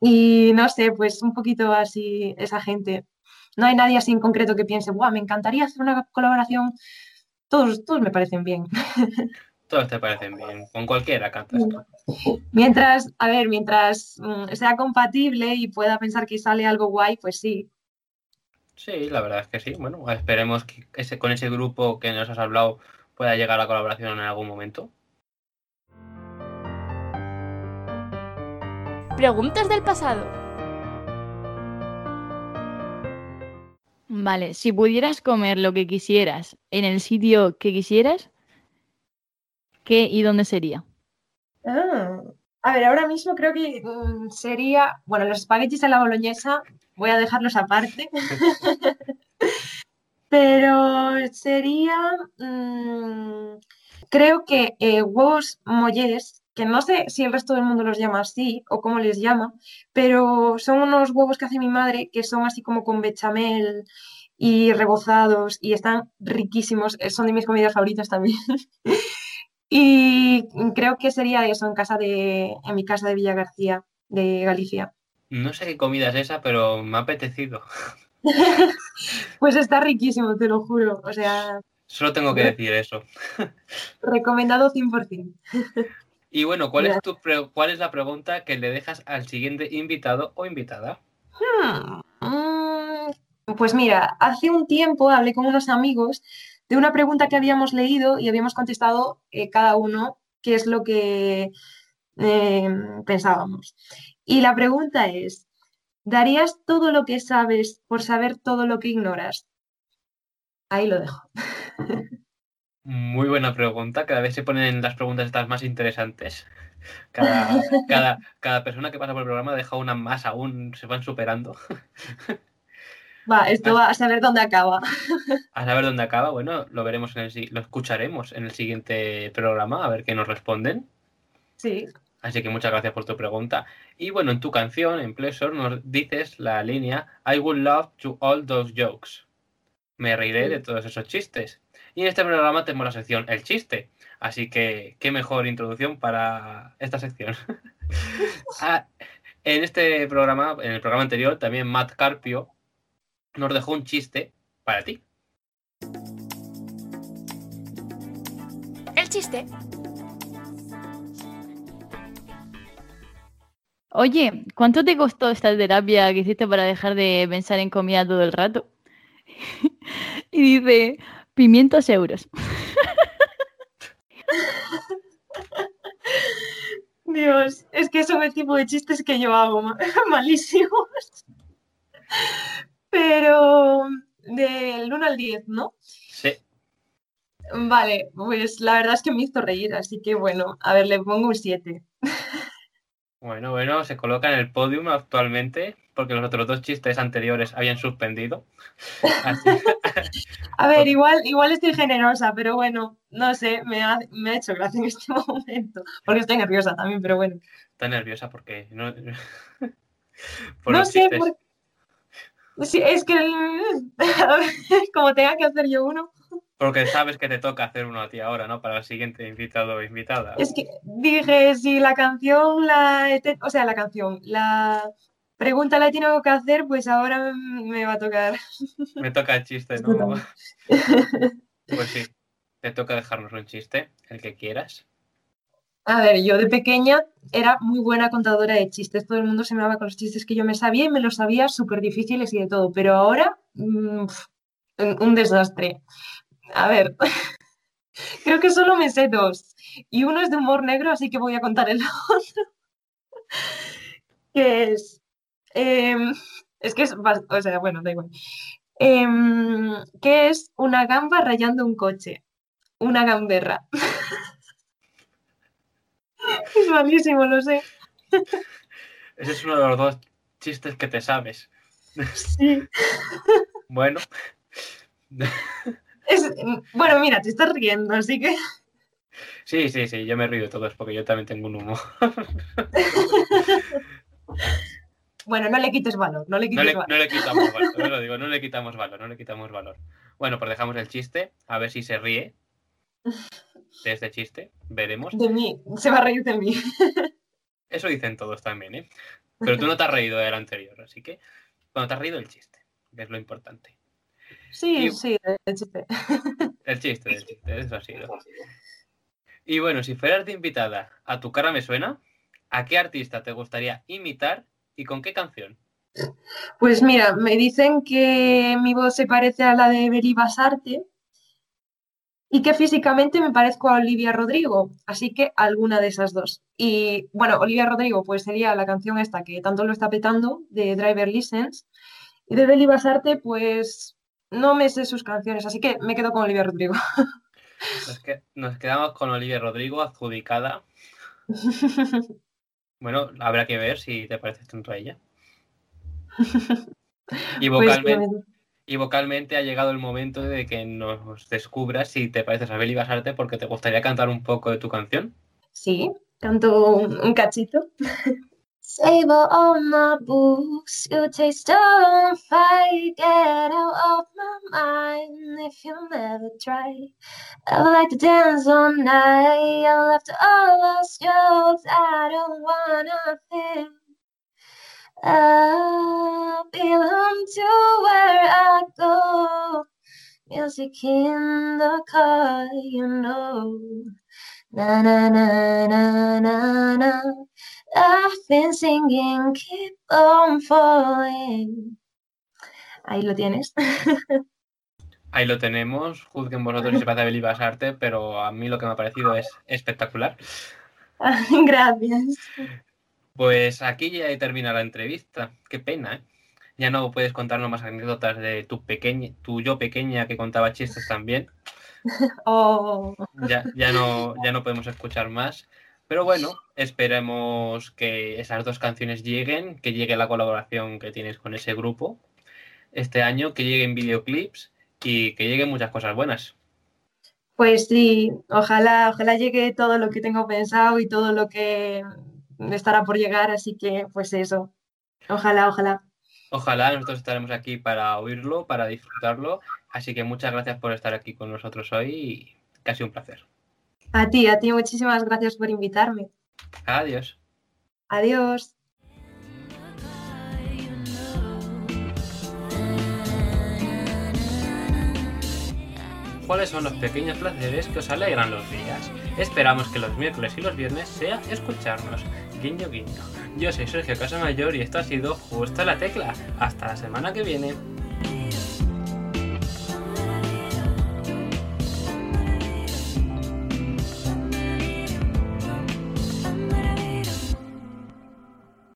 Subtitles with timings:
[0.00, 3.04] y no sé, pues un poquito así esa gente.
[3.56, 6.72] No hay nadie así en concreto que piense, guau, me encantaría hacer una colaboración.
[7.48, 8.64] Todos, todos me parecen bien.
[9.68, 11.62] Todos te parecen bien, con cualquiera cantas.
[12.52, 17.38] Mientras, a ver, mientras mm, sea compatible y pueda pensar que sale algo guay, pues
[17.38, 17.68] sí.
[18.78, 19.74] Sí, la verdad es que sí.
[19.76, 22.78] Bueno, esperemos que ese, con ese grupo que nos has hablado
[23.16, 24.88] pueda llegar a la colaboración en algún momento.
[29.16, 30.24] Preguntas del pasado.
[34.06, 38.30] Vale, si pudieras comer lo que quisieras en el sitio que quisieras,
[39.82, 40.84] ¿qué y dónde sería?
[42.68, 46.62] A ver, ahora mismo creo que mm, sería, bueno, los espaguetis de la boloñesa,
[46.96, 48.10] voy a dejarlos aparte,
[50.28, 51.96] pero sería,
[52.36, 53.56] mm,
[54.10, 58.20] creo que eh, huevos molles que no sé si el resto del mundo los llama
[58.20, 59.54] así o cómo les llama,
[59.94, 63.84] pero son unos huevos que hace mi madre que son así como con bechamel
[64.36, 68.36] y rebozados y están riquísimos, eh, son de mis comidas favoritas también.
[69.70, 74.42] y creo que sería eso en casa de en mi casa de Villa García de
[74.44, 74.94] Galicia.
[75.30, 77.62] No sé qué comida es esa, pero me ha apetecido.
[79.38, 81.00] Pues está riquísimo, te lo juro.
[81.04, 83.02] O sea, Solo tengo que decir eso.
[84.02, 85.38] recomendado 100%.
[86.30, 89.68] Y bueno, ¿cuál es, tu pre- ¿cuál es la pregunta que le dejas al siguiente
[89.70, 91.00] invitado o invitada?
[91.32, 96.22] Hmm, mm, Pues mira, hace un tiempo hablé con unos amigos
[96.68, 100.84] de una pregunta que habíamos leído y habíamos contestado eh, cada uno qué es lo
[100.84, 101.50] que
[102.16, 102.68] eh,
[103.06, 103.76] pensábamos.
[104.24, 105.48] Y la pregunta es,
[106.04, 109.46] ¿darías todo lo que sabes por saber todo lo que ignoras?
[110.68, 111.30] Ahí lo dejo.
[112.84, 114.06] Muy buena pregunta.
[114.06, 116.46] Cada vez se ponen las preguntas estas más interesantes.
[117.12, 121.02] Cada, cada, cada persona que pasa por el programa deja una más aún, se van
[121.02, 121.56] superando.
[123.30, 124.80] Va, esto va a saber dónde acaba.
[125.52, 129.84] A saber dónde acaba, bueno, lo veremos en el lo escucharemos en el siguiente programa,
[129.84, 130.88] a ver qué nos responden.
[131.56, 131.88] Sí.
[132.22, 133.66] Así que muchas gracias por tu pregunta.
[133.96, 138.16] Y bueno, en tu canción, en Pleasure, nos dices la línea I would love to
[138.20, 139.26] all those jokes.
[139.96, 141.60] Me reiré de todos esos chistes.
[141.94, 143.90] Y en este programa tenemos la sección El chiste.
[144.20, 147.34] Así que, qué mejor introducción para esta sección.
[148.60, 148.86] Ah,
[149.44, 152.50] en este programa, en el programa anterior, también Matt Carpio
[153.38, 154.32] nos dejó un chiste
[154.64, 155.00] para ti.
[158.96, 159.46] El chiste.
[163.90, 168.22] Oye, ¿cuánto te costó esta terapia que hiciste para dejar de pensar en comida todo
[168.22, 168.68] el rato?
[170.30, 170.98] y dice,
[171.34, 172.28] 500 euros.
[177.04, 179.78] Dios, es que son el tipo de chistes que yo hago, ma-
[180.10, 180.70] malísimos.
[182.98, 183.88] Pero
[184.24, 185.72] del 1 al 10, ¿no?
[185.80, 186.32] Sí.
[187.54, 190.98] Vale, pues la verdad es que me hizo reír, así que bueno, a ver, le
[190.98, 191.82] pongo un 7.
[193.20, 197.78] Bueno, bueno, se coloca en el podium actualmente porque los otros dos chistes anteriores habían
[197.78, 198.44] suspendido.
[199.24, 199.48] Así-
[200.56, 204.54] A ver, igual, igual estoy generosa, pero bueno, no sé, me ha, me ha hecho
[204.54, 207.36] gracia en este momento, porque estoy nerviosa también, pero bueno.
[207.72, 208.92] está nerviosa porque no.
[210.64, 211.32] por No sé, chistes.
[212.62, 213.14] Sí, es que
[214.94, 216.12] como tenga que hacer yo uno,
[216.56, 218.60] Porque sabes que te toca hacer uno a ti ahora, ¿no?
[218.60, 220.34] Para el siguiente invitado o invitada.
[220.38, 223.08] Es que dije, si la canción, la,
[223.42, 224.82] o sea, la canción, la
[225.36, 228.34] pregunta la he tenido que hacer, pues ahora me va a tocar.
[228.96, 230.16] Me toca el chiste, ¿no?
[230.66, 232.06] Pues sí,
[232.60, 234.87] te toca dejarnos un chiste, el que quieras.
[235.94, 236.96] A ver, yo de pequeña
[237.32, 240.26] era muy buena contadora de chistes, todo el mundo se me daba con los chistes
[240.26, 243.38] que yo me sabía y me los sabía súper difíciles y de todo, pero ahora,
[243.54, 244.06] mm,
[245.00, 245.82] un desastre.
[246.54, 246.96] A ver,
[248.24, 249.54] creo que solo me sé dos
[249.90, 251.80] y uno es de humor negro, así que voy a contar el
[252.10, 252.42] otro,
[254.34, 255.00] que es,
[255.54, 256.14] em,
[256.60, 258.10] es que es, o sea, bueno, da igual.
[258.78, 259.72] Em,
[260.02, 262.24] ¿qué es una gamba rayando un coche?
[262.80, 263.68] Una gamberra.
[266.68, 267.62] Es malísimo, lo sé.
[269.16, 269.98] Ese es uno de los dos
[270.38, 271.50] chistes que te sabes.
[272.14, 272.68] Sí.
[273.70, 274.00] Bueno,
[276.06, 276.32] Es-
[276.72, 278.34] bueno, mira, te estás riendo, así que
[279.44, 281.78] sí, sí, sí, yo me río de todos porque yo también tengo un humor.
[285.26, 286.88] bueno, no le quites valor, no le No quites le, valor.
[286.88, 289.76] no le quitamos valor, yo lo digo, no le quitamos valor, no le quitamos valor.
[290.18, 292.34] Bueno, pues dejamos el chiste, a ver si se ríe
[293.84, 295.16] de este chiste, veremos.
[295.16, 296.54] De mí, se va a reír de mí.
[297.70, 298.88] Eso dicen todos también, ¿eh?
[299.38, 301.20] Pero tú no te has reído del anterior, así que
[301.72, 302.58] cuando te has reído del chiste,
[302.94, 303.76] que es lo importante.
[304.50, 305.16] Sí, Y- sí,
[305.46, 305.86] de chiste.
[306.64, 308.08] El chiste del chiste, eso ha sido.
[309.46, 312.00] Y bueno, si fueras de invitada a Tu cara me suena,
[312.50, 314.44] ¿a qué artista te gustaría imitar
[314.76, 315.56] y con qué canción?
[316.58, 320.84] Pues mira, me dicen que mi voz se parece a la de Beli Basarte
[322.30, 326.42] y que físicamente me parezco a Olivia Rodrigo, así que alguna de esas dos.
[326.56, 330.76] Y bueno, Olivia Rodrigo pues sería la canción esta que tanto lo está petando, de
[330.76, 331.64] Driver License,
[332.26, 333.96] y de Beli Basarte pues
[334.30, 336.74] no me sé sus canciones, así que me quedo con Olivia Rodrigo.
[337.88, 340.62] Nos, que- nos quedamos con Olivia Rodrigo, adjudicada.
[342.80, 344.98] Bueno, habrá que ver si te pareces tanto a ella.
[347.40, 348.06] Y Pues, vocalmente,
[348.68, 352.74] y vocalmente ha llegado el momento de que nos descubras si te pareces a Beli
[352.74, 355.14] Basarte porque te gustaría cantar un poco de tu canción.
[355.52, 355.90] sí,
[356.20, 357.66] canto un, un cachito.
[358.60, 365.74] Save all my books, you taste on fire, get out of my mind if you
[365.90, 366.92] never try.
[367.46, 373.18] I would like to dance all night, I left all those jokes, I don't wanna
[373.30, 373.70] think
[375.02, 377.48] I belong to
[377.84, 379.64] where I go.
[380.28, 383.58] Music in the car, you know.
[384.52, 387.02] Na na na na na na.
[387.76, 391.76] I've been singing, keep on falling.
[392.84, 393.54] Ahí lo tienes.
[395.10, 398.58] Ahí lo tenemos, juzguen vosotros si se parece a Beli Basarte, pero a mí lo
[398.58, 400.16] que me ha parecido es espectacular.
[401.46, 402.16] Gracias.
[403.18, 405.32] Pues aquí ya termina la entrevista.
[405.50, 406.02] Qué pena, ¿eh?
[406.56, 410.86] Ya no puedes contarnos más anécdotas de tu pequeña, tu yo pequeña que contaba chistes
[410.86, 411.30] también.
[412.26, 415.48] Oh, Ya, ya no, ya no podemos escuchar más.
[415.86, 421.34] Pero bueno, esperemos que esas dos canciones lleguen, que llegue la colaboración que tienes con
[421.34, 421.98] ese grupo
[422.72, 424.52] este año, que lleguen videoclips
[424.82, 426.36] y que lleguen muchas cosas buenas.
[427.36, 431.84] pues sí, ojalá, ojalá llegue todo lo que tengo pensado y todo lo que
[432.50, 434.52] estará por llegar, así que pues eso.
[435.08, 435.82] Ojalá, ojalá.
[436.30, 439.40] Ojalá nosotros estaremos aquí para oírlo, para disfrutarlo.
[439.70, 443.24] Así que muchas gracias por estar aquí con nosotros hoy y casi un placer.
[443.92, 446.08] A ti, a ti, muchísimas gracias por invitarme.
[446.66, 447.18] Adiós.
[447.88, 448.54] Adiós.
[456.26, 458.90] ¿Cuáles son los pequeños placeres que os alegran los días?
[459.16, 462.04] Esperamos que los miércoles y los viernes sea escucharnos.
[462.42, 463.02] Guiño, guiño.
[463.36, 466.14] Yo soy Sergio Casamayor y esto ha sido Justo la Tecla.
[466.38, 467.54] Hasta la semana que viene.